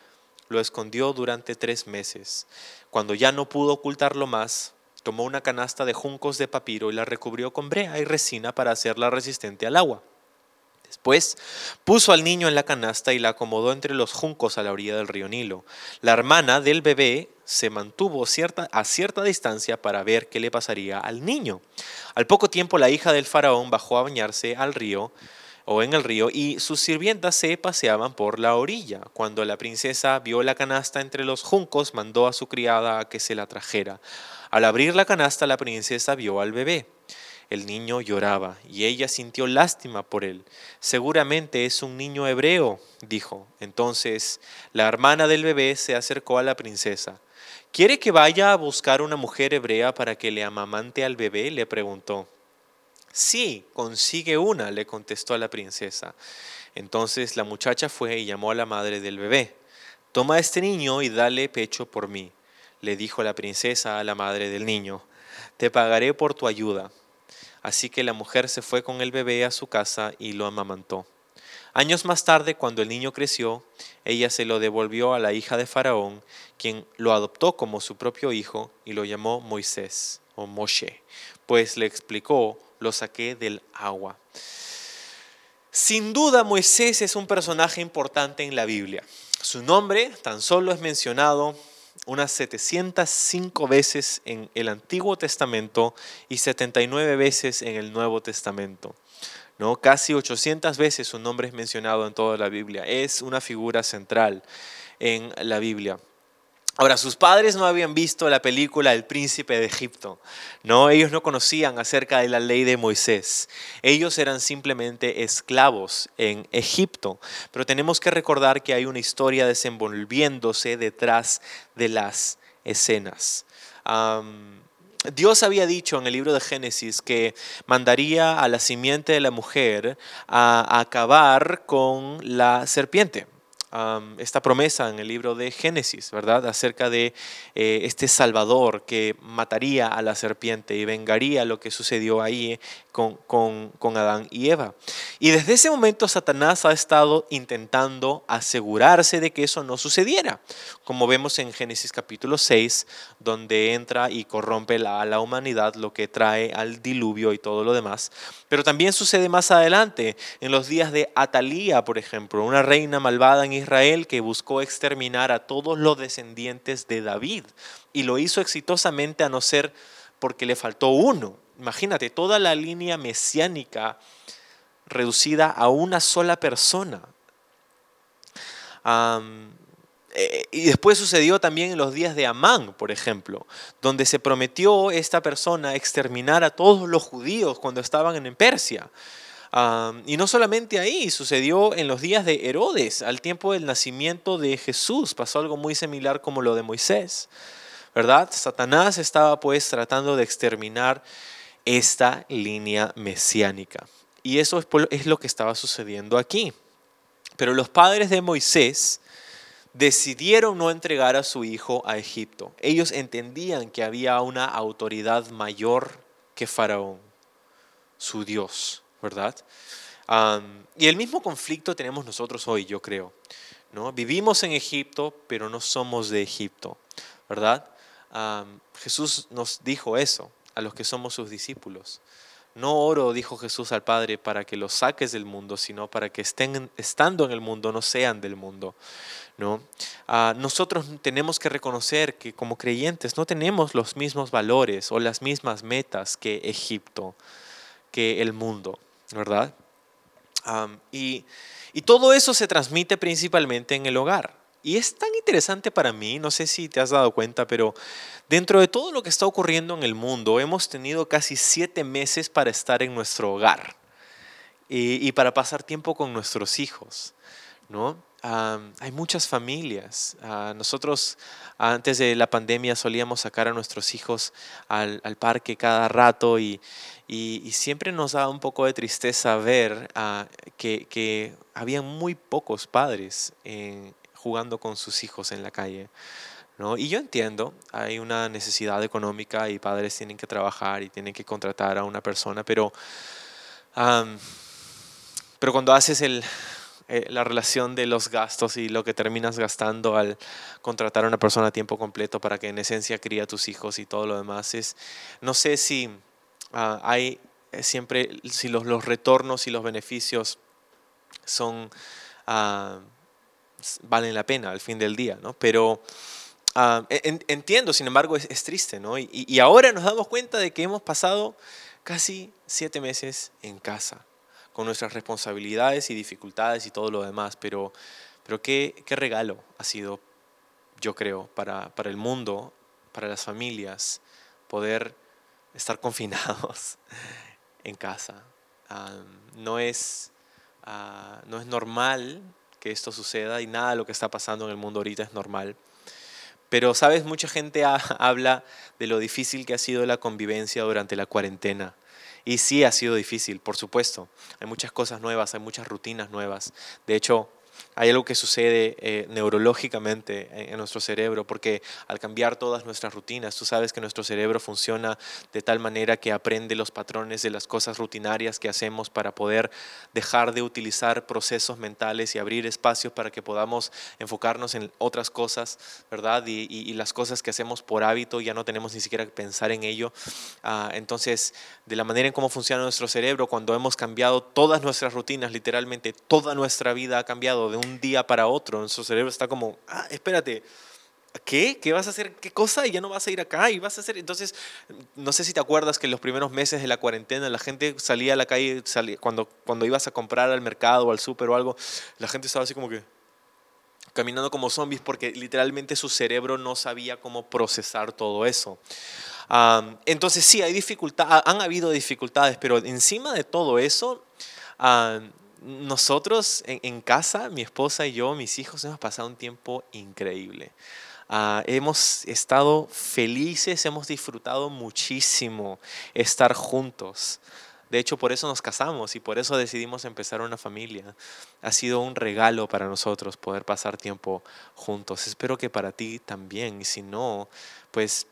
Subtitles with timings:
[0.48, 2.46] lo escondió durante tres meses.
[2.90, 4.72] Cuando ya no pudo ocultarlo más,
[5.04, 8.72] tomó una canasta de juncos de papiro y la recubrió con brea y resina para
[8.72, 10.02] hacerla resistente al agua.
[10.84, 11.36] Después
[11.84, 14.96] puso al niño en la canasta y la acomodó entre los juncos a la orilla
[14.96, 15.64] del río Nilo.
[16.00, 21.24] La hermana del bebé se mantuvo a cierta distancia para ver qué le pasaría al
[21.24, 21.60] niño.
[22.14, 25.12] Al poco tiempo la hija del faraón bajó a bañarse al río
[25.66, 29.00] o en el río y sus sirvientas se paseaban por la orilla.
[29.12, 33.20] Cuando la princesa vio la canasta entre los juncos, mandó a su criada a que
[33.20, 34.00] se la trajera.
[34.54, 36.86] Al abrir la canasta la princesa vio al bebé.
[37.50, 40.44] El niño lloraba y ella sintió lástima por él.
[40.78, 43.48] Seguramente es un niño hebreo, dijo.
[43.58, 44.40] Entonces
[44.72, 47.20] la hermana del bebé se acercó a la princesa.
[47.72, 51.50] ¿Quiere que vaya a buscar una mujer hebrea para que le amamante al bebé?
[51.50, 52.28] le preguntó.
[53.10, 56.14] Sí, consigue una, le contestó a la princesa.
[56.76, 59.56] Entonces la muchacha fue y llamó a la madre del bebé.
[60.12, 62.30] Toma a este niño y dale pecho por mí
[62.84, 65.02] le dijo la princesa a la madre del niño,
[65.56, 66.90] te pagaré por tu ayuda.
[67.62, 71.06] Así que la mujer se fue con el bebé a su casa y lo amamantó.
[71.72, 73.64] Años más tarde, cuando el niño creció,
[74.04, 76.22] ella se lo devolvió a la hija de Faraón,
[76.56, 81.02] quien lo adoptó como su propio hijo y lo llamó Moisés o Moshe,
[81.46, 84.18] pues le explicó, lo saqué del agua.
[85.70, 89.02] Sin duda Moisés es un personaje importante en la Biblia.
[89.40, 91.56] Su nombre tan solo es mencionado
[92.06, 95.94] unas 705 veces en el Antiguo Testamento
[96.28, 98.94] y 79 veces en el Nuevo Testamento.
[99.58, 99.76] ¿no?
[99.76, 102.84] Casi 800 veces su nombre es mencionado en toda la Biblia.
[102.84, 104.42] Es una figura central
[104.98, 105.98] en la Biblia.
[106.76, 110.18] Ahora, sus padres no habían visto la película El príncipe de Egipto,
[110.64, 110.90] ¿no?
[110.90, 113.48] Ellos no conocían acerca de la ley de Moisés.
[113.82, 117.20] Ellos eran simplemente esclavos en Egipto.
[117.52, 121.42] Pero tenemos que recordar que hay una historia desenvolviéndose detrás
[121.76, 123.46] de las escenas.
[125.14, 129.30] Dios había dicho en el libro de Génesis que mandaría a la simiente de la
[129.30, 133.28] mujer a acabar con la serpiente
[134.18, 136.46] esta promesa en el libro de Génesis, ¿verdad?
[136.46, 137.12] Acerca de
[137.56, 142.60] eh, este Salvador que mataría a la serpiente y vengaría lo que sucedió ahí
[142.96, 144.74] eh, con, con, Adán y Eva.
[145.18, 150.40] Y desde ese momento Satanás ha estado intentando asegurarse de que eso no sucediera,
[150.84, 152.86] como vemos en Génesis capítulo 6,
[153.18, 157.72] donde entra y corrompe a la humanidad, lo que trae al diluvio y todo lo
[157.72, 158.12] demás.
[158.48, 163.44] Pero también sucede más adelante, en los días de Atalía, por ejemplo, una reina malvada
[163.44, 167.44] en Israel que buscó exterminar a todos los descendientes de David
[167.92, 169.72] y lo hizo exitosamente a no ser
[170.18, 171.43] porque le faltó uno.
[171.58, 173.98] Imagínate, toda la línea mesiánica
[174.86, 177.00] reducida a una sola persona.
[180.16, 183.46] Eh, y después sucedió también en los días de Amán, por ejemplo,
[183.82, 188.90] donde se prometió esta persona exterminar a todos los judíos cuando estaban en Persia.
[190.06, 194.56] y no solamente ahí, sucedió en los días de Herodes, al tiempo del nacimiento de
[194.56, 197.28] Jesús, pasó algo muy similar como lo de Moisés,
[197.94, 198.28] ¿verdad?
[198.32, 201.04] Satanás estaba pues tratando de exterminar
[201.64, 203.86] esta línea mesiánica.
[204.22, 206.52] Y eso es lo que estaba sucediendo aquí.
[207.36, 209.00] Pero los padres de Moisés
[209.72, 212.52] decidieron no entregar a su hijo a Egipto.
[212.60, 215.98] Ellos entendían que había una autoridad mayor
[216.34, 216.98] que Faraón,
[217.98, 219.34] su Dios, ¿verdad?
[220.76, 223.12] y el mismo conflicto tenemos nosotros hoy, yo creo.
[223.72, 223.90] ¿no?
[223.92, 226.76] Vivimos en Egipto, pero no somos de Egipto,
[227.28, 227.68] ¿verdad?
[228.76, 232.00] Jesús nos dijo eso a los que somos sus discípulos.
[232.54, 236.22] No oro, dijo Jesús al Padre, para que los saques del mundo, sino para que
[236.22, 238.76] estén estando en el mundo, no sean del mundo.
[239.36, 239.60] ¿no?
[240.06, 245.20] Ah, nosotros tenemos que reconocer que como creyentes no tenemos los mismos valores o las
[245.20, 247.16] mismas metas que Egipto,
[247.90, 248.78] que el mundo,
[249.10, 249.54] ¿verdad?
[250.92, 251.24] y,
[251.72, 254.43] y todo eso se transmite principalmente en el hogar.
[254.64, 257.74] Y es tan interesante para mí, no sé si te has dado cuenta, pero
[258.30, 262.30] dentro de todo lo que está ocurriendo en el mundo, hemos tenido casi siete meses
[262.30, 263.76] para estar en nuestro hogar
[264.66, 267.12] y, para pasar tiempo con nuestros hijos,
[267.68, 268.02] ¿no?
[268.22, 270.16] hay muchas familias.
[270.22, 271.18] Ah, nosotros
[271.58, 274.32] antes de la pandemia solíamos sacar a nuestros hijos
[274.66, 276.58] al, parque cada rato y,
[277.52, 283.34] siempre nos daba un poco de tristeza ver ah, que, que habían muy pocos padres
[283.44, 283.94] en,
[284.24, 285.90] jugando con sus hijos en la calle.
[286.56, 286.78] ¿no?
[286.78, 291.26] Y yo entiendo, hay una necesidad económica y padres tienen que trabajar y tienen que
[291.26, 292.72] contratar a una persona, pero,
[295.38, 296.24] pero cuando haces el,
[296.88, 300.16] eh, la relación de los gastos y lo que terminas gastando al
[300.62, 303.78] contratar a una persona a tiempo completo para que en esencia cría a tus hijos
[303.78, 304.74] y todo lo demás, es,
[305.20, 305.90] no sé si
[306.54, 307.20] ah, hay
[307.52, 310.38] eh, siempre, si los, los, retornos y los beneficios
[311.26, 311.68] son...
[312.26, 312.93] Uh,
[313.82, 315.32] valen la pena al fin del día, ¿no?
[315.34, 315.82] Pero
[316.54, 318.98] ah, entiendo, sin embargo, es, triste, ¿no?
[318.98, 321.36] Y, ahora nos damos cuenta de que hemos pasado
[321.82, 324.04] casi siete meses en casa,
[324.52, 327.72] con nuestras responsabilidades y dificultades y todo lo demás, pero,
[328.24, 330.00] pero qué, qué regalo ha sido,
[330.80, 332.52] yo creo, para, para el mundo,
[332.92, 334.00] para las familias,
[334.48, 334.94] poder
[335.54, 336.78] estar confinados
[337.64, 338.22] en casa.
[338.68, 338.92] Ah,
[339.36, 340.12] no, es,
[340.64, 342.22] ah, no es normal
[342.64, 345.54] que esto suceda y nada lo que está pasando en el mundo ahorita es normal.
[346.48, 347.62] Pero, sabes, mucha gente
[347.98, 348.42] habla
[348.78, 351.74] de lo difícil que ha sido la convivencia durante la cuarentena.
[352.24, 354.08] Y sí ha sido difícil, por supuesto.
[354.40, 356.54] Hay muchas cosas nuevas, hay muchas rutinas nuevas.
[356.86, 357.28] De hecho,
[357.74, 363.36] hay algo que sucede eh, neurológicamente en, nuestro cerebro, porque al cambiar todas nuestras rutinas,
[363.36, 364.98] tú sabes que nuestro cerebro funciona
[365.32, 369.50] de tal manera que aprende los patrones de las cosas rutinarias que hacemos para poder
[369.92, 375.58] dejar de utilizar procesos mentales y abrir espacios para que podamos enfocarnos en otras cosas,
[375.90, 376.24] ¿verdad?
[376.26, 379.62] Y, las cosas que hacemos por hábito ya no tenemos ni siquiera que pensar en
[379.62, 379.92] ello.
[380.42, 381.34] Ah, entonces,
[381.66, 385.92] de la manera en cómo funciona nuestro cerebro, cuando hemos cambiado todas nuestras rutinas, literalmente
[385.92, 388.60] toda nuestra vida ha cambiado de un día para otro.
[388.60, 390.42] Nuestro cerebro está como, ah, espérate,
[391.24, 391.58] ¿qué?
[391.60, 392.14] ¿Qué vas a hacer?
[392.16, 392.66] ¿Qué cosa?
[392.66, 393.98] Y ya no vas a ir acá y vas a hacer.
[393.98, 394.34] Entonces,
[394.96, 397.74] no sé si te acuerdas que en los primeros meses de la cuarentena la gente
[397.78, 401.28] salía a la calle, salía, cuando, cuando ibas a comprar al mercado o al súper
[401.28, 401.56] o algo,
[401.98, 402.82] la gente estaba así como que
[403.94, 408.58] caminando como zombies porque literalmente su cerebro no sabía cómo procesar todo eso.
[409.86, 414.04] entonces sí, hay dificultad, han habido dificultades, pero encima de todo eso,
[415.44, 420.52] nosotros en, casa, mi esposa y yo, mis hijos, hemos pasado un tiempo increíble.
[421.08, 425.58] Ah, hemos estado felices, hemos disfrutado muchísimo
[425.92, 427.20] estar juntos.
[427.68, 430.94] De hecho, por eso nos casamos y por eso decidimos empezar una familia.
[431.42, 434.22] Ha sido un regalo para nosotros poder pasar tiempo
[434.54, 435.06] juntos.
[435.06, 436.60] Espero que para ti también.
[436.60, 437.28] Y si no,
[437.70, 438.06] pues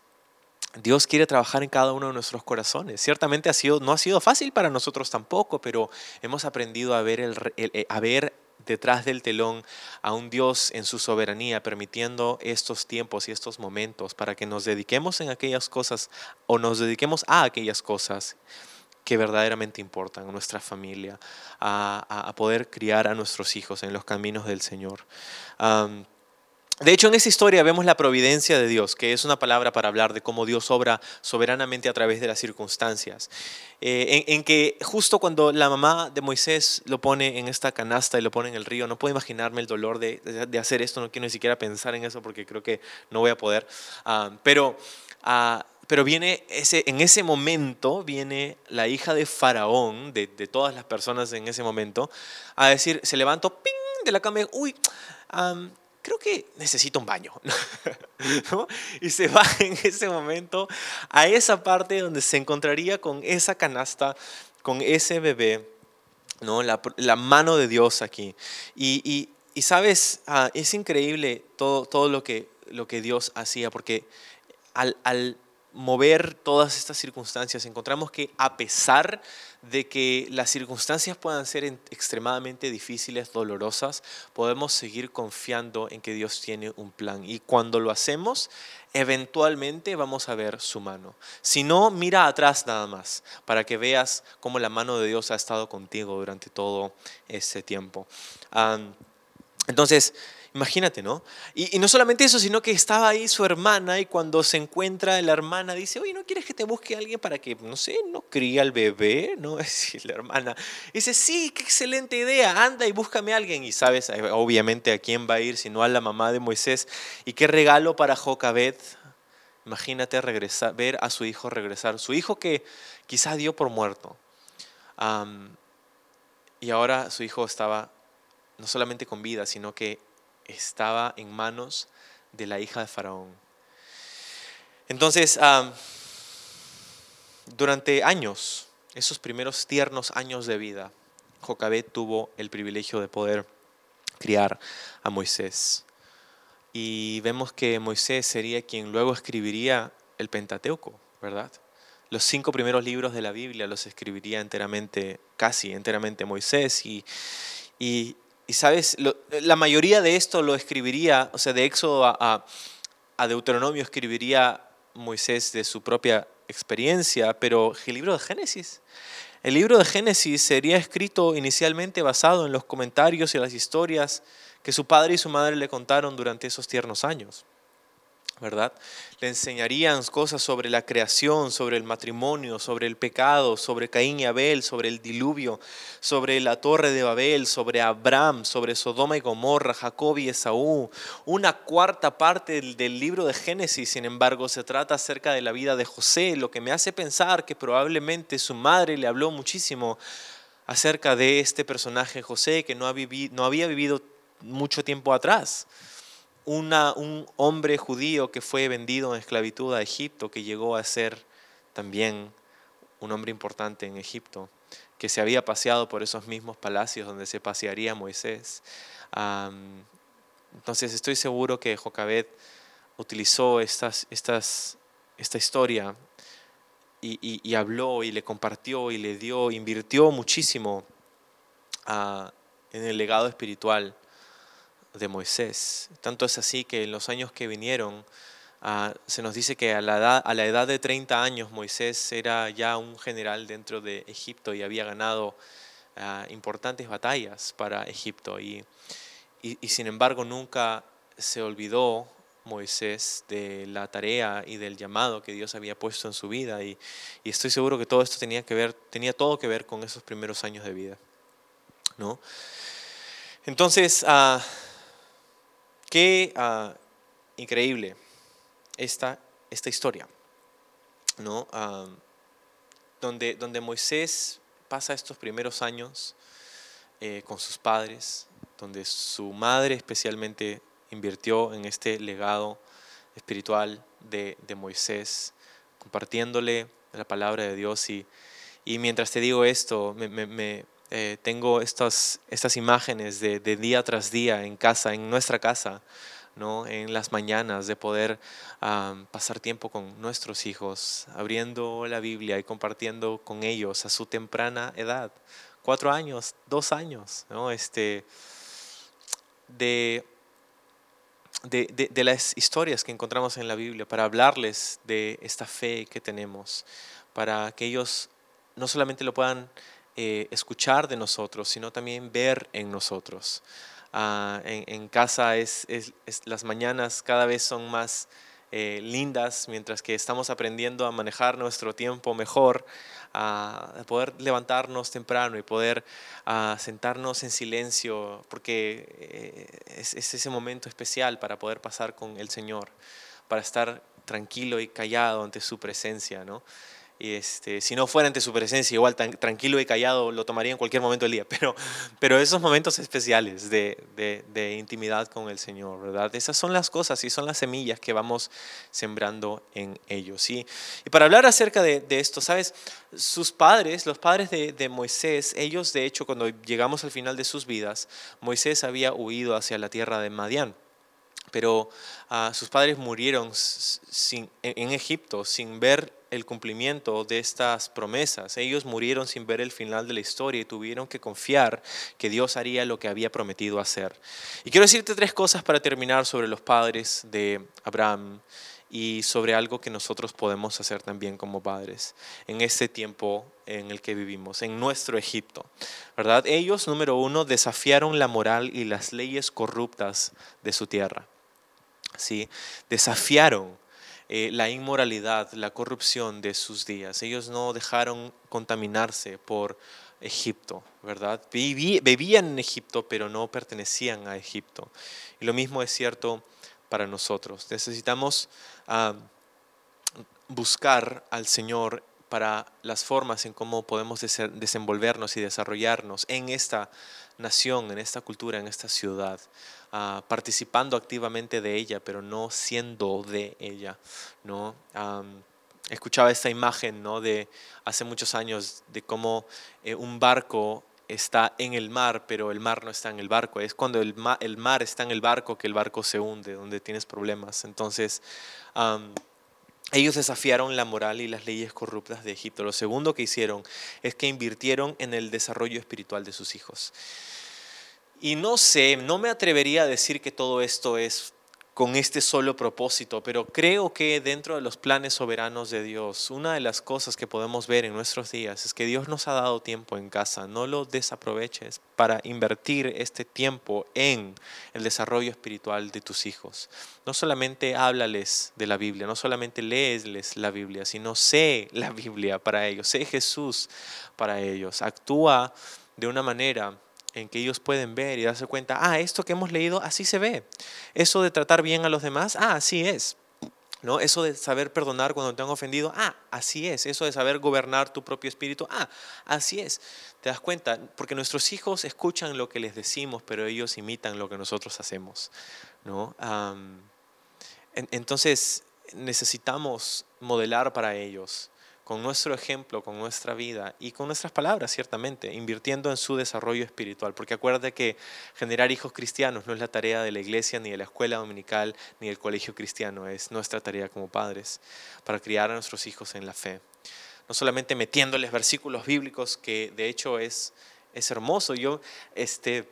[0.81, 3.01] Dios quiere trabajar en cada uno de nuestros corazones.
[3.01, 5.91] Ciertamente ha sido, no ha sido fácil para nosotros tampoco, pero
[6.23, 8.33] hemos aprendido a ver, el, eh, a ver
[8.67, 9.65] detrás del telón
[10.03, 14.65] a un Dios en su soberanía, permitiendo estos tiempos y estos momentos para que nos
[14.65, 16.11] dediquemos en aquellas cosas
[16.47, 18.37] o nos dediquemos a aquellas cosas
[19.05, 21.19] que verdaderamente importan a nuestra familia,
[21.61, 25.07] a, poder criar a nuestros hijos en los caminos del Señor.
[26.85, 29.87] De hecho, en esta historia vemos la providencia de Dios, que es una palabra para
[29.87, 33.31] hablar de cómo Dios obra soberanamente a través de las circunstancias.
[33.81, 38.23] Eh, en, que justo cuando la mamá de Moisés lo pone en esta canasta y
[38.23, 40.21] lo pone en el río, no puedo imaginarme el dolor de,
[40.59, 43.37] hacer esto, no quiero ni siquiera pensar en eso porque creo que no voy a
[43.37, 43.65] poder.
[44.05, 44.77] Ah, pero,
[45.23, 50.83] ah, pero viene ese, en ese momento, viene la hija de Faraón, de, todas las
[50.83, 52.11] personas en ese momento,
[52.57, 53.73] a decir, se levantó ¡ping!
[54.05, 54.75] de la cama y, uy,
[56.03, 57.33] creo que necesito un baño.
[59.01, 60.69] Y se va en ese momento
[61.09, 64.17] a esa parte donde se encontraría con esa canasta,
[64.63, 65.69] con ese bebé,
[66.41, 66.63] ¿no?
[66.63, 68.37] la, la mano de Dios aquí.
[68.77, 74.05] Y, y, sabes, ah, es increíble todo, todo lo, que, lo que Dios hacía, porque
[74.73, 75.37] al, al
[75.73, 79.23] mover todas estas circunstancias, encontramos que a pesar
[79.63, 86.41] de que las circunstancias puedan ser extremadamente difíciles, dolorosas, podemos seguir confiando en que Dios
[86.41, 87.25] tiene un plan.
[87.25, 88.51] Y cuando lo hacemos,
[88.93, 91.15] eventualmente vamos a ver su mano.
[91.41, 95.37] Si no, mira atrás nada más, para que veas cómo la mano de Dios ha
[95.37, 96.93] estado contigo durante todo
[97.29, 98.07] ese tiempo.
[99.69, 100.13] entonces,
[100.55, 101.23] Imagínate, ¿no?
[101.55, 105.33] Y, no solamente eso, sino que estaba ahí su hermana y cuando se encuentra la
[105.33, 108.61] hermana dice, oye, ¿no quieres que te busque alguien para que, no sé, no cría
[108.61, 109.35] al bebé?
[109.39, 109.59] ¿No?
[109.63, 110.55] Es la hermana
[110.93, 113.65] dice, sí, qué excelente idea, anda y búscame alguien.
[113.65, 116.87] Y sabes, eh, obviamente, ¿a quién va a ir sino a la mamá de Moisés?
[117.25, 118.79] Y qué regalo para Jocabet.
[119.65, 122.63] Imagínate regresar, ver a su hijo regresar, su hijo que
[123.07, 124.17] quizá dio por muerto.
[126.61, 127.91] y ahora su hijo estaba
[128.59, 129.99] no solamente con vida, sino que
[130.47, 131.89] estaba en manos
[132.33, 133.35] de la hija de Faraón.
[134.89, 135.39] Entonces,
[137.47, 140.93] durante años, esos primeros tiernos años de vida,
[141.41, 143.47] Jocabet tuvo el privilegio de poder
[144.19, 144.59] criar
[145.03, 145.85] a Moisés.
[146.73, 151.51] Y vemos que Moisés sería quien luego escribiría el Pentateuco, ¿verdad?
[152.11, 156.85] Los cinco primeros libros de la Biblia los escribiría enteramente, casi enteramente Moisés.
[156.85, 157.05] Y,
[158.53, 158.99] y sabes,
[159.31, 162.45] la mayoría de esto lo escribiría, o sea, de Éxodo a,
[163.17, 164.61] a, Deuteronomio escribiría
[164.93, 168.83] Moisés de su propia experiencia, pero el libro de Génesis.
[169.43, 174.23] El libro de Génesis sería escrito inicialmente basado en los comentarios y las historias
[174.63, 177.47] que su padre y su madre le contaron durante esos tiernos años.
[178.43, 178.73] ¿Verdad?
[179.21, 184.25] Le enseñarían cosas sobre la creación, sobre el matrimonio, sobre el pecado, sobre Caín y
[184.25, 185.61] Abel, sobre el diluvio,
[186.01, 190.91] sobre la torre de Babel, sobre Abraham, sobre Sodoma y Gomorra, Jacob y Esaú.
[191.25, 195.77] Una cuarta parte del, libro de Génesis, sin embargo, se trata acerca de la vida
[195.77, 199.99] de José, lo que me hace pensar que probablemente su madre le habló muchísimo
[200.67, 202.95] acerca de este personaje José que no, ha
[203.31, 204.03] no había vivido
[204.41, 205.69] mucho tiempo atrás
[206.45, 211.25] un hombre judío que fue vendido en esclavitud a Egipto, que llegó a ser
[211.73, 212.33] también
[213.01, 214.49] un hombre importante en Egipto,
[214.99, 218.63] que se había paseado por esos mismos palacios donde se pasearía Moisés.
[220.55, 222.29] entonces estoy seguro que Jocabet
[222.97, 224.39] utilizó esta
[225.19, 225.97] historia
[227.01, 230.85] y, habló y le compartió y le dio, invirtió muchísimo
[231.87, 232.33] ah,
[232.73, 233.95] en el legado espiritual
[234.95, 235.89] de Moisés.
[236.01, 238.05] Tanto es así que en los años que vinieron,
[238.61, 242.13] ah, se nos dice que a la, edad, a la edad de 30 años Moisés
[242.13, 245.35] era ya un general dentro de Egipto y había ganado
[245.97, 248.39] ah, importantes batallas para Egipto.
[248.41, 248.65] Y,
[249.43, 250.85] y, sin embargo nunca
[251.19, 252.07] se olvidó
[252.45, 256.63] Moisés de la tarea y del llamado que Dios había puesto en su vida.
[256.63, 256.77] Y,
[257.25, 260.03] y estoy seguro que todo esto tenía, que ver, tenía todo que ver con esos
[260.03, 260.99] primeros años de vida.
[261.99, 262.19] ¿no?
[263.45, 264.41] Entonces, uh,
[265.93, 266.75] Qué ah,
[267.37, 267.95] increíble
[268.79, 269.19] esta,
[269.51, 270.09] esta historia,
[271.19, 271.47] ¿no?
[272.99, 276.15] Donde, donde Moisés pasa estos primeros años
[276.99, 278.27] eh, con sus padres,
[278.57, 282.59] donde su madre especialmente invirtió en este legado
[283.15, 285.35] espiritual de, Moisés,
[285.79, 287.91] compartiéndole la palabra de Dios.
[287.91, 288.07] Y,
[288.65, 294.45] y mientras te digo esto, me, eh, tengo estas, estas imágenes de, día tras día
[294.45, 295.81] en casa, en nuestra casa,
[296.37, 296.67] ¿no?
[296.67, 298.21] en las mañanas, de poder
[298.61, 304.75] pasar tiempo con nuestros hijos, abriendo la Biblia y compartiendo con ellos a su temprana
[304.77, 305.11] edad,
[305.63, 307.51] cuatro años, dos años, ¿no?
[307.51, 308.05] este,
[309.49, 310.05] de,
[311.45, 316.03] de, de, las historias que encontramos en la Biblia, para hablarles de esta fe que
[316.03, 316.67] tenemos,
[317.15, 318.11] para que ellos
[318.57, 319.49] no solamente lo puedan
[319.97, 323.43] eh, escuchar de nosotros, sino también ver en nosotros.
[323.93, 325.67] Ah, en, casa es,
[326.25, 328.09] las mañanas cada vez son más
[328.55, 332.65] eh, lindas mientras que estamos aprendiendo a manejar nuestro tiempo mejor,
[333.15, 335.85] a poder levantarnos temprano y poder
[336.59, 339.47] sentarnos en silencio, porque eh,
[339.77, 342.69] es, ese momento especial para poder pasar con el Señor,
[343.29, 346.43] para estar tranquilo y callado ante su presencia, ¿no?
[347.03, 350.53] Y este, si no fuera ante su presencia, igual tan, tranquilo y callado, lo tomaría
[350.53, 351.25] en cualquier momento del día.
[351.29, 351.57] Pero,
[351.99, 356.15] pero esos momentos especiales de, de, intimidad con el Señor, ¿verdad?
[356.15, 358.31] Esas son las cosas y son las semillas que vamos
[358.71, 360.23] sembrando en ellos.
[360.23, 360.47] ¿sí?
[360.85, 362.55] Y para hablar acerca de, de esto, ¿sabes?
[362.95, 367.25] Sus padres, los padres de, de Moisés, ellos de hecho cuando llegamos al final de
[367.25, 367.89] sus vidas,
[368.21, 370.55] Moisés había huido hacia la tierra de Madián
[371.31, 371.71] pero
[372.11, 378.37] uh, sus padres murieron sin, en Egipto sin ver el cumplimiento de estas promesas.
[378.37, 381.63] Ellos murieron sin ver el final de la historia y tuvieron que confiar
[381.97, 383.99] que Dios haría lo que había prometido hacer.
[384.45, 388.21] Y quiero decirte tres cosas para terminar sobre los padres de Abraham
[388.71, 391.95] y sobre algo que nosotros podemos hacer también como padres
[392.27, 395.47] en este tiempo en el que vivimos, en nuestro Egipto.
[395.97, 396.27] ¿Verdad?
[396.27, 401.07] Ellos, número uno, desafiaron la moral y las leyes corruptas de su tierra.
[401.97, 402.29] ¿Sí?
[402.69, 403.62] Desafiaron
[404.15, 407.03] eh, la inmoralidad, la corrupción de sus días.
[407.03, 409.59] Ellos no dejaron contaminarse por
[410.03, 411.23] Egipto, ¿verdad?
[411.33, 414.71] bebían en Egipto, pero no pertenecían a Egipto.
[415.19, 416.23] Y lo mismo es cierto
[416.69, 417.47] para nosotros.
[417.51, 418.29] Necesitamos
[418.67, 418.93] ah,
[420.29, 426.71] buscar al Señor para las formas en cómo podemos desenvolvernos y desarrollarnos en esta
[427.17, 429.19] nación, en esta cultura, en esta ciudad.
[429.75, 433.79] Ah, participando activamente de ella, pero no siendo de ella.
[434.23, 434.55] ¿no?
[435.71, 437.01] escuchaba esta imagen ¿no?
[437.01, 437.27] de
[437.65, 439.25] hace muchos años de cómo
[439.65, 443.41] eh, un barco está en el mar, pero el mar no está en el barco.
[443.41, 446.61] Es cuando el, el mar está en el barco que el barco se hunde, donde
[446.61, 447.47] tienes problemas.
[447.47, 448.03] Entonces,
[449.73, 452.45] ellos desafiaron la moral y las leyes corruptas de Egipto.
[452.45, 453.43] Lo segundo que hicieron
[453.83, 456.75] es que invirtieron en el desarrollo espiritual de sus hijos.
[458.05, 461.15] Y no sé, no me atrevería a decir que todo esto es
[461.55, 466.35] con este solo propósito, pero creo que dentro de los planes soberanos de Dios, una
[466.35, 469.41] de las cosas que podemos ver en nuestros días es que Dios nos ha dado
[469.41, 474.17] tiempo en casa, no lo desaproveches para invertir este tiempo en
[474.53, 476.51] el desarrollo espiritual de tus hijos.
[476.85, 482.19] No solamente háblales de la Biblia, no solamente leesles la Biblia, sino sé la Biblia
[482.19, 483.49] para ellos, sé Jesús
[483.95, 485.33] para ellos, actúa
[485.77, 486.59] de una manera
[486.95, 489.99] en que ellos pueden ver y darse cuenta, ah, esto que hemos leído, así se
[489.99, 490.25] ve.
[490.75, 492.97] Eso de tratar bien a los demás, ah, así es.
[493.63, 493.79] ¿No?
[493.79, 496.67] Eso de saber perdonar cuando te han ofendido, ah, así es.
[496.67, 498.69] Eso de saber gobernar tu propio espíritu, ah,
[499.05, 499.61] así es.
[500.01, 504.09] Te das cuenta, porque nuestros hijos escuchan lo que les decimos, pero ellos imitan lo
[504.09, 505.11] que nosotros hacemos.
[505.65, 505.95] ¿no?
[507.55, 508.43] entonces,
[508.75, 511.31] necesitamos modelar para ellos
[511.65, 516.45] con nuestro ejemplo, con nuestra vida y con nuestras palabras, ciertamente, invirtiendo en su desarrollo
[516.45, 516.95] espiritual.
[516.95, 517.77] Porque acuérdate que
[518.15, 521.55] generar hijos cristianos no es la tarea de la iglesia, ni de la escuela dominical,
[521.81, 524.41] ni del colegio cristiano, es nuestra tarea como padres,
[524.85, 526.41] para criar a nuestros hijos en la fe.
[527.09, 530.33] No solamente metiéndoles versículos bíblicos, que de hecho es,
[530.75, 531.35] es hermoso.
[531.35, 531.61] Yo,
[531.95, 532.49] este,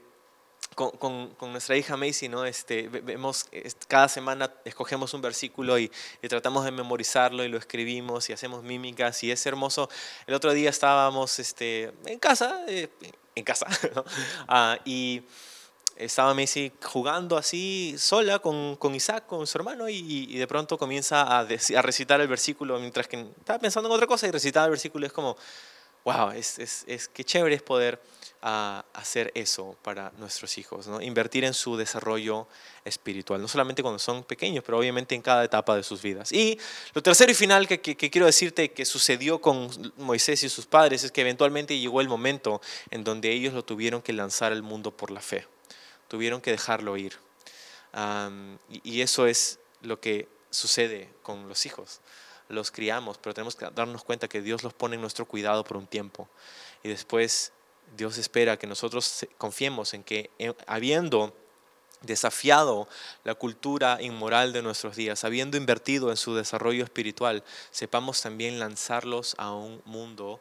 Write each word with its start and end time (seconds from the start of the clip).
con, 0.89 1.29
con, 1.35 1.53
nuestra 1.53 1.77
hija 1.77 1.97
Macy, 1.97 2.29
¿no? 2.29 2.47
Este, 2.47 2.89
vemos, 2.89 3.47
cada 3.87 4.09
semana 4.09 4.51
escogemos 4.65 5.13
un 5.13 5.21
versículo 5.21 5.79
y, 5.79 5.91
tratamos 6.29 6.65
de 6.65 6.71
memorizarlo 6.71 7.45
y 7.45 7.49
lo 7.49 7.59
escribimos 7.59 8.31
y 8.31 8.33
hacemos 8.33 8.63
mímicas 8.63 9.23
y 9.25 9.31
es 9.31 9.45
hermoso. 9.45 9.91
El 10.27 10.35
otro 10.35 10.53
día 10.53 10.71
estábamos 10.71 11.39
este, 11.39 11.93
en 12.07 12.19
casa, 12.19 12.65
eh, 12.67 12.89
en 13.35 13.45
casa, 13.45 13.67
ah, 14.49 14.79
y 14.87 15.23
estaba 15.97 16.33
Macy 16.33 16.73
jugando 16.83 17.37
así 17.37 17.97
sola 17.99 18.39
con, 18.39 18.77
con 18.77 18.95
Isaac, 18.95 19.27
con 19.27 19.47
su 19.47 19.59
hermano, 19.59 19.87
y, 19.89 20.27
y 20.31 20.39
de 20.39 20.47
pronto 20.47 20.79
comienza 20.79 21.23
a, 21.23 21.41
a, 21.41 21.83
recitar 21.83 22.23
el 22.23 22.29
versículo 22.29 22.79
mientras 22.79 23.07
que 23.07 23.21
estaba 23.21 23.59
pensando 23.59 23.91
en 23.91 23.95
otra 23.95 24.07
cosa 24.07 24.27
y 24.27 24.31
recitaba 24.31 24.65
el 24.65 24.71
versículo. 24.71 25.07
Es 25.07 25.13
como, 25.13 25.37
wow, 26.05 26.31
es, 26.31 26.59
es, 26.59 26.85
es 26.87 27.09
qué 27.09 27.23
chévere 27.23 27.57
es 27.57 27.63
poder 27.63 28.01
a 28.43 28.85
hacer 28.95 29.31
eso 29.35 29.77
para 29.83 30.13
nuestros 30.17 30.57
hijos, 30.57 30.89
invertir 31.03 31.45
en 31.45 31.53
su 31.53 31.77
desarrollo 31.77 32.47
espiritual, 32.85 33.41
no 33.41 33.49
solamente 33.49 33.83
cuando 33.83 33.99
son 33.99 34.25
pequeños, 34.25 34.65
pero 34.65 34.79
obviamente 34.79 35.15
en 35.15 35.21
cada 35.21 35.45
etapa 35.45 35.77
de 35.77 35.83
sus 35.83 36.01
vidas. 36.01 36.33
Y 36.33 36.59
lo 36.95 37.03
tercero 37.03 37.31
y 37.31 37.35
final 37.35 37.69
que, 37.69 37.81
quiero 37.81 38.27
decirte 38.27 38.73
que 38.73 38.87
sucedió 38.87 39.41
con 39.41 39.71
Moisés 39.99 40.43
y 40.43 40.49
sus 40.49 40.65
padres 40.65 41.05
es 41.05 41.13
que 41.13 41.21
eventualmente 41.21 41.79
llegó 41.79 42.01
el 42.01 42.09
momento 42.09 42.63
en 42.91 43.05
donde 43.05 43.31
ellos 43.31 43.53
lo 43.53 43.63
tuvieron 43.63 44.01
que 44.01 44.15
lanzar 44.15 44.53
al 44.53 44.63
mundo 44.63 44.91
por 44.91 45.11
la 45.11 45.21
fe, 45.21 45.47
tuvieron 46.09 46.41
que 46.41 46.51
dejarlo 46.51 46.97
ir. 46.97 47.19
y 48.83 49.03
eso 49.03 49.27
es 49.27 49.59
lo 49.83 50.01
que 50.01 50.29
sucede 50.51 51.13
con 51.23 51.49
los 51.49 51.67
hijos. 51.67 52.01
Los 52.49 52.73
criamos, 52.73 53.17
pero 53.19 53.33
tenemos 53.33 53.55
que 53.55 53.69
darnos 53.71 54.03
cuenta 54.03 54.27
que 54.27 54.43
Dios 54.43 54.65
los 54.65 54.73
pone 54.73 54.97
en 54.97 55.01
nuestro 55.01 55.25
cuidado 55.25 55.63
por 55.63 55.77
un 55.77 55.87
tiempo. 55.87 56.29
Y 56.83 56.89
después 56.89 57.53
Dios 57.97 58.19
espera 58.19 58.59
que 58.59 58.67
nosotros 58.67 59.27
confiemos 59.39 59.95
en 59.95 60.03
que 60.03 60.31
eh, 60.39 60.53
habiendo 60.67 61.35
desafiado 62.03 62.89
la 63.25 63.35
cultura 63.35 63.99
inmoral 64.01 64.53
de 64.53 64.63
nuestros 64.63 64.97
días, 64.97 65.25
habiendo 65.25 65.57
invertido 65.57 66.11
en 66.11 66.17
su 66.17 66.35
desarrollo 66.35 66.85
espiritual, 66.85 67.45
sepamos 67.71 68.23
también 68.23 68.59
lanzarlos 68.59 69.35
a 69.39 69.53
un 69.53 69.83
mundo 69.85 70.41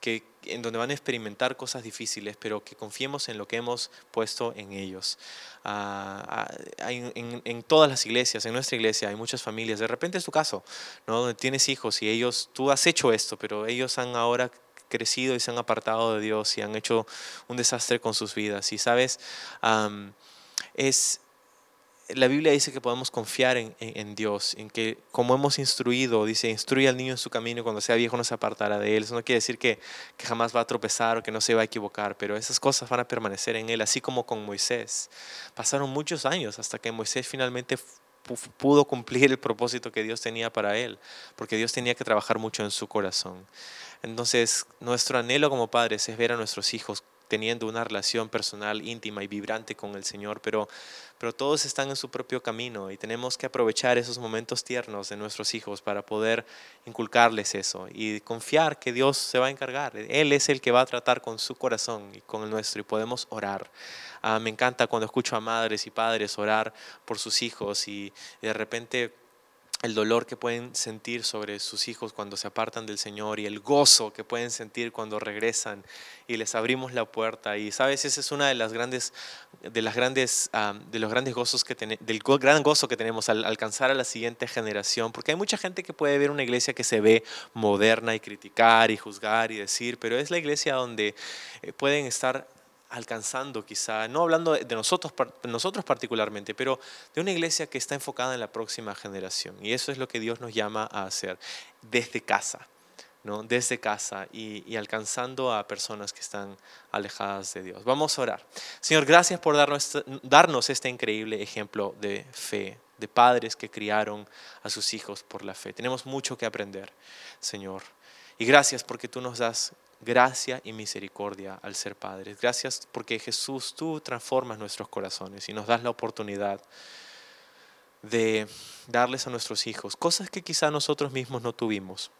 que, 0.00 0.22
en 0.44 0.62
donde 0.62 0.78
van 0.78 0.90
a 0.90 0.92
experimentar 0.92 1.56
cosas 1.56 1.82
difíciles, 1.82 2.36
pero 2.36 2.62
que 2.62 2.76
confiemos 2.76 3.28
en 3.28 3.38
lo 3.38 3.46
que 3.46 3.56
hemos 3.56 3.90
puesto 4.10 4.52
en 4.56 4.72
ellos. 4.72 5.18
Ah, 5.64 6.48
ah, 6.78 6.90
en, 6.90 7.62
todas 7.62 7.90
las 7.90 8.06
iglesias, 8.06 8.44
en 8.46 8.52
nuestra 8.52 8.76
iglesia 8.76 9.08
hay 9.08 9.16
muchas 9.16 9.42
familias, 9.42 9.80
de 9.80 9.86
repente 9.86 10.18
es 10.18 10.24
tu 10.24 10.32
caso, 10.32 10.64
¿no? 11.06 11.20
donde 11.20 11.34
tienes 11.34 11.68
hijos 11.68 12.02
y 12.02 12.08
ellos, 12.08 12.50
tú 12.52 12.70
has 12.70 12.86
hecho 12.86 13.12
esto, 13.12 13.36
pero 13.36 13.66
ellos 13.66 13.98
han 13.98 14.14
ahora 14.16 14.50
crecido 14.92 15.34
y 15.34 15.40
se 15.40 15.50
han 15.50 15.58
apartado 15.58 16.14
de 16.14 16.20
Dios 16.20 16.56
y 16.58 16.60
han 16.60 16.76
hecho 16.76 17.06
un 17.48 17.56
desastre 17.56 17.98
con 17.98 18.12
sus 18.12 18.34
vidas. 18.34 18.72
Y 18.72 18.78
sabes, 18.78 19.18
es, 20.74 21.20
la 22.08 22.28
Biblia 22.28 22.52
dice 22.52 22.72
que 22.72 22.80
podemos 22.80 23.10
confiar 23.10 23.56
en, 23.56 23.74
en, 23.80 24.14
Dios, 24.14 24.54
en 24.58 24.68
que 24.68 24.98
como 25.10 25.34
hemos 25.34 25.58
instruido, 25.58 26.26
dice, 26.26 26.50
instruye 26.50 26.88
al 26.88 26.96
niño 26.96 27.12
en 27.12 27.18
su 27.18 27.30
camino 27.30 27.60
y 27.60 27.62
cuando 27.62 27.80
sea 27.80 27.96
viejo 27.96 28.16
no 28.18 28.24
se 28.24 28.34
apartará 28.34 28.78
de 28.78 28.96
él. 28.96 29.04
Eso 29.04 29.14
no 29.14 29.24
quiere 29.24 29.38
decir 29.38 29.58
que, 29.58 29.78
que, 30.18 30.26
jamás 30.26 30.54
va 30.54 30.60
a 30.60 30.66
tropezar 30.66 31.16
o 31.16 31.22
que 31.22 31.32
no 31.32 31.40
se 31.40 31.54
va 31.54 31.62
a 31.62 31.64
equivocar, 31.64 32.16
pero 32.18 32.36
esas 32.36 32.60
cosas 32.60 32.88
van 32.88 33.00
a 33.00 33.08
permanecer 33.08 33.56
en 33.56 33.70
él, 33.70 33.80
así 33.80 34.00
como 34.00 34.26
con 34.26 34.44
Moisés. 34.44 35.10
Pasaron 35.54 35.88
muchos 35.88 36.26
años 36.26 36.58
hasta 36.58 36.78
que 36.78 36.92
Moisés 36.92 37.26
finalmente 37.26 37.78
pudo 38.56 38.84
cumplir 38.84 39.30
el 39.30 39.38
propósito 39.38 39.90
que 39.90 40.02
Dios 40.02 40.20
tenía 40.20 40.52
para 40.52 40.76
él, 40.76 40.98
porque 41.36 41.56
Dios 41.56 41.72
tenía 41.72 41.94
que 41.94 42.04
trabajar 42.04 42.38
mucho 42.38 42.62
en 42.62 42.70
su 42.70 42.86
corazón. 42.86 43.46
Entonces, 44.02 44.66
nuestro 44.80 45.18
anhelo 45.18 45.48
como 45.48 45.70
padres 45.70 46.08
es 46.08 46.16
ver 46.16 46.32
a 46.32 46.36
nuestros 46.36 46.74
hijos 46.74 47.04
teniendo 47.32 47.66
una 47.66 47.82
relación 47.82 48.28
personal 48.28 48.86
íntima 48.86 49.24
y 49.24 49.26
vibrante 49.26 49.74
con 49.74 49.94
el 49.94 50.04
Señor, 50.04 50.42
pero, 50.42 50.68
pero 51.16 51.34
todos 51.34 51.64
están 51.64 51.88
en 51.88 51.96
su 51.96 52.10
propio 52.10 52.42
camino 52.42 52.90
y 52.90 52.98
tenemos 52.98 53.38
que 53.38 53.46
aprovechar 53.46 53.96
esos 53.96 54.18
momentos 54.18 54.64
tiernos 54.64 55.08
de 55.08 55.16
nuestros 55.16 55.54
hijos 55.54 55.80
para 55.80 56.04
poder 56.04 56.44
inculcarles 56.84 57.54
eso 57.54 57.88
y 57.90 58.20
confiar 58.20 58.78
que 58.78 58.92
Dios 58.92 59.16
se 59.16 59.38
va 59.38 59.46
a 59.46 59.50
encargar. 59.50 59.96
Él 59.96 60.30
es 60.34 60.50
el 60.50 60.60
que 60.60 60.72
va 60.72 60.82
a 60.82 60.84
tratar 60.86 61.22
con 61.22 61.38
su 61.38 61.54
corazón 61.54 62.12
y 62.14 62.20
con 62.20 62.42
el 62.42 62.50
nuestro 62.50 62.82
y 62.82 62.84
podemos 62.84 63.26
orar. 63.30 63.70
Ah, 64.20 64.38
me 64.38 64.50
encanta 64.50 64.86
cuando 64.86 65.06
escucho 65.06 65.34
a 65.34 65.40
madres 65.40 65.86
y 65.86 65.90
padres 65.90 66.36
orar 66.38 66.74
por 67.06 67.18
sus 67.18 67.40
hijos 67.40 67.88
y 67.88 68.12
de 68.42 68.52
repente 68.52 69.21
el 69.82 69.94
dolor 69.94 70.26
que 70.26 70.36
pueden 70.36 70.74
sentir 70.76 71.24
sobre 71.24 71.58
sus 71.58 71.88
hijos 71.88 72.12
cuando 72.12 72.36
se 72.36 72.46
apartan 72.46 72.86
del 72.86 72.98
Señor 72.98 73.40
y 73.40 73.46
el 73.46 73.58
gozo 73.58 74.12
que 74.12 74.22
pueden 74.22 74.52
sentir 74.52 74.92
cuando 74.92 75.18
regresan 75.18 75.84
y 76.28 76.36
les 76.36 76.54
abrimos 76.54 76.92
la 76.92 77.04
puerta. 77.04 77.58
Y 77.58 77.72
sabes 77.72 78.04
ese 78.04 78.20
es 78.20 78.30
una 78.30 78.46
de 78.46 78.54
las 78.54 78.72
grandes 78.72 79.12
de 79.60 79.82
las 79.82 79.96
grandes 79.96 80.50
de 80.90 80.98
los 81.00 81.10
grandes 81.10 81.34
gozos 81.34 81.64
que 81.64 81.74
del 81.74 82.20
gran 82.20 82.62
gozo 82.62 82.86
que 82.86 82.96
tenemos 82.96 83.28
al 83.28 83.44
alcanzar 83.44 83.90
a 83.90 83.94
la 83.94 84.04
siguiente 84.04 84.46
generación 84.46 85.10
porque 85.10 85.32
hay 85.32 85.36
mucha 85.36 85.56
gente 85.56 85.82
que 85.82 85.92
puede 85.92 86.16
ver 86.16 86.30
una 86.30 86.42
iglesia 86.42 86.74
que 86.74 86.84
se 86.84 87.00
ve 87.00 87.24
moderna 87.52 88.14
y 88.14 88.20
criticar 88.20 88.90
y 88.90 88.96
juzgar 88.96 89.52
y 89.52 89.58
decir 89.58 89.98
pero 89.98 90.16
es 90.16 90.30
la 90.30 90.38
iglesia 90.38 90.74
donde 90.74 91.14
eh, 91.62 91.72
pueden 91.72 92.06
estar 92.06 92.46
alcanzando 92.92 93.64
quizá, 93.64 94.06
no 94.06 94.22
hablando 94.22 94.52
de 94.52 94.74
nosotros, 94.74 95.12
nosotros 95.44 95.84
particularmente, 95.84 96.54
pero 96.54 96.78
de 97.14 97.20
una 97.22 97.30
iglesia 97.30 97.66
que 97.66 97.78
está 97.78 97.94
enfocada 97.94 98.34
en 98.34 98.40
la 98.40 98.52
próxima 98.52 98.94
generación. 98.94 99.56
Y 99.64 99.72
eso 99.72 99.90
es 99.90 99.98
lo 99.98 100.06
que 100.06 100.20
Dios 100.20 100.40
nos 100.40 100.52
llama 100.52 100.88
a 100.92 101.04
hacer 101.04 101.38
desde 101.80 102.20
casa, 102.20 102.68
¿no? 103.24 103.42
desde 103.42 103.80
casa 103.80 104.28
y, 104.30 104.76
alcanzando 104.76 105.54
a 105.54 105.66
personas 105.66 106.12
que 106.12 106.20
están 106.20 106.56
alejadas 106.90 107.54
de 107.54 107.62
Dios. 107.62 107.82
Vamos 107.84 108.18
a 108.18 108.22
orar. 108.22 108.46
Señor, 108.80 109.06
gracias 109.06 109.40
por 109.40 109.56
darnos, 109.56 110.04
darnos 110.22 110.68
este 110.68 110.90
increíble 110.90 111.42
ejemplo 111.42 111.94
de 111.98 112.26
fe, 112.32 112.78
de 112.98 113.08
padres 113.08 113.56
que 113.56 113.70
criaron 113.70 114.28
a 114.62 114.68
sus 114.68 114.92
hijos 114.92 115.22
por 115.22 115.44
la 115.44 115.54
fe. 115.54 115.72
Tenemos 115.72 116.04
mucho 116.04 116.36
que 116.36 116.44
aprender, 116.44 116.92
Señor. 117.40 117.82
Y 118.36 118.44
gracias 118.44 118.84
porque 118.84 119.08
tú 119.08 119.22
nos 119.22 119.38
das 119.38 119.72
gracia 120.02 120.60
y 120.64 120.72
misericordia 120.72 121.58
al 121.62 121.74
ser 121.74 121.96
padres. 121.96 122.40
Gracias 122.40 122.86
porque 122.92 123.18
Jesús, 123.18 123.74
tú 123.74 124.00
transformas 124.00 124.58
nuestros 124.58 124.88
corazones 124.88 125.48
y 125.48 125.52
nos 125.52 125.66
das 125.66 125.82
la 125.82 125.90
oportunidad 125.90 126.60
de 128.02 128.48
darles 128.88 129.26
a 129.26 129.30
nuestros 129.30 129.66
hijos 129.66 129.96
cosas 129.96 130.28
que 130.28 130.42
quizá 130.42 130.70
nosotros 130.70 131.12
mismos 131.12 131.42
no 131.42 131.52
tuvimos 131.52 132.10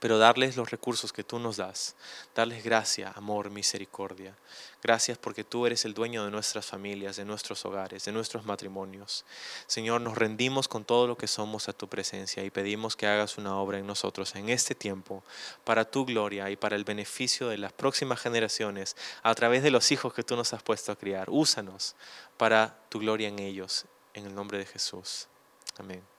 pero 0.00 0.18
darles 0.18 0.56
los 0.56 0.70
recursos 0.70 1.12
que 1.12 1.24
tú 1.24 1.38
nos 1.38 1.56
das, 1.56 1.94
darles 2.34 2.62
gracia, 2.62 3.12
amor, 3.16 3.50
misericordia. 3.50 4.36
Gracias 4.82 5.16
porque 5.16 5.42
tú 5.42 5.66
eres 5.66 5.84
el 5.84 5.94
dueño 5.94 6.24
de 6.24 6.30
nuestras 6.30 6.66
familias, 6.66 7.16
de 7.16 7.24
nuestros 7.24 7.64
hogares, 7.64 8.04
de 8.04 8.12
nuestros 8.12 8.44
matrimonios. 8.44 9.24
Señor, 9.66 10.00
nos 10.00 10.16
rendimos 10.16 10.68
con 10.68 10.84
todo 10.84 11.06
lo 11.06 11.16
que 11.16 11.26
somos 11.26 11.68
a 11.68 11.72
tu 11.72 11.88
presencia 11.88 12.44
y 12.44 12.50
pedimos 12.50 12.94
que 12.94 13.06
hagas 13.06 13.38
una 13.38 13.56
obra 13.56 13.78
en 13.78 13.86
nosotros 13.86 14.34
en 14.34 14.48
este 14.48 14.74
tiempo 14.74 15.24
para 15.64 15.84
tu 15.84 16.04
gloria 16.04 16.50
y 16.50 16.56
para 16.56 16.76
el 16.76 16.84
beneficio 16.84 17.48
de 17.48 17.58
las 17.58 17.72
próximas 17.72 18.20
generaciones 18.20 18.96
a 19.22 19.34
través 19.34 19.62
de 19.62 19.70
los 19.70 19.90
hijos 19.92 20.12
que 20.12 20.22
tú 20.22 20.36
nos 20.36 20.52
has 20.52 20.62
puesto 20.62 20.92
a 20.92 20.96
criar. 20.96 21.30
Úsanos 21.30 21.96
para 22.36 22.78
tu 22.88 22.98
gloria 22.98 23.28
en 23.28 23.38
ellos, 23.38 23.86
en 24.14 24.26
el 24.26 24.34
nombre 24.34 24.58
de 24.58 24.66
Jesús. 24.66 25.26
Amén. 25.78 26.15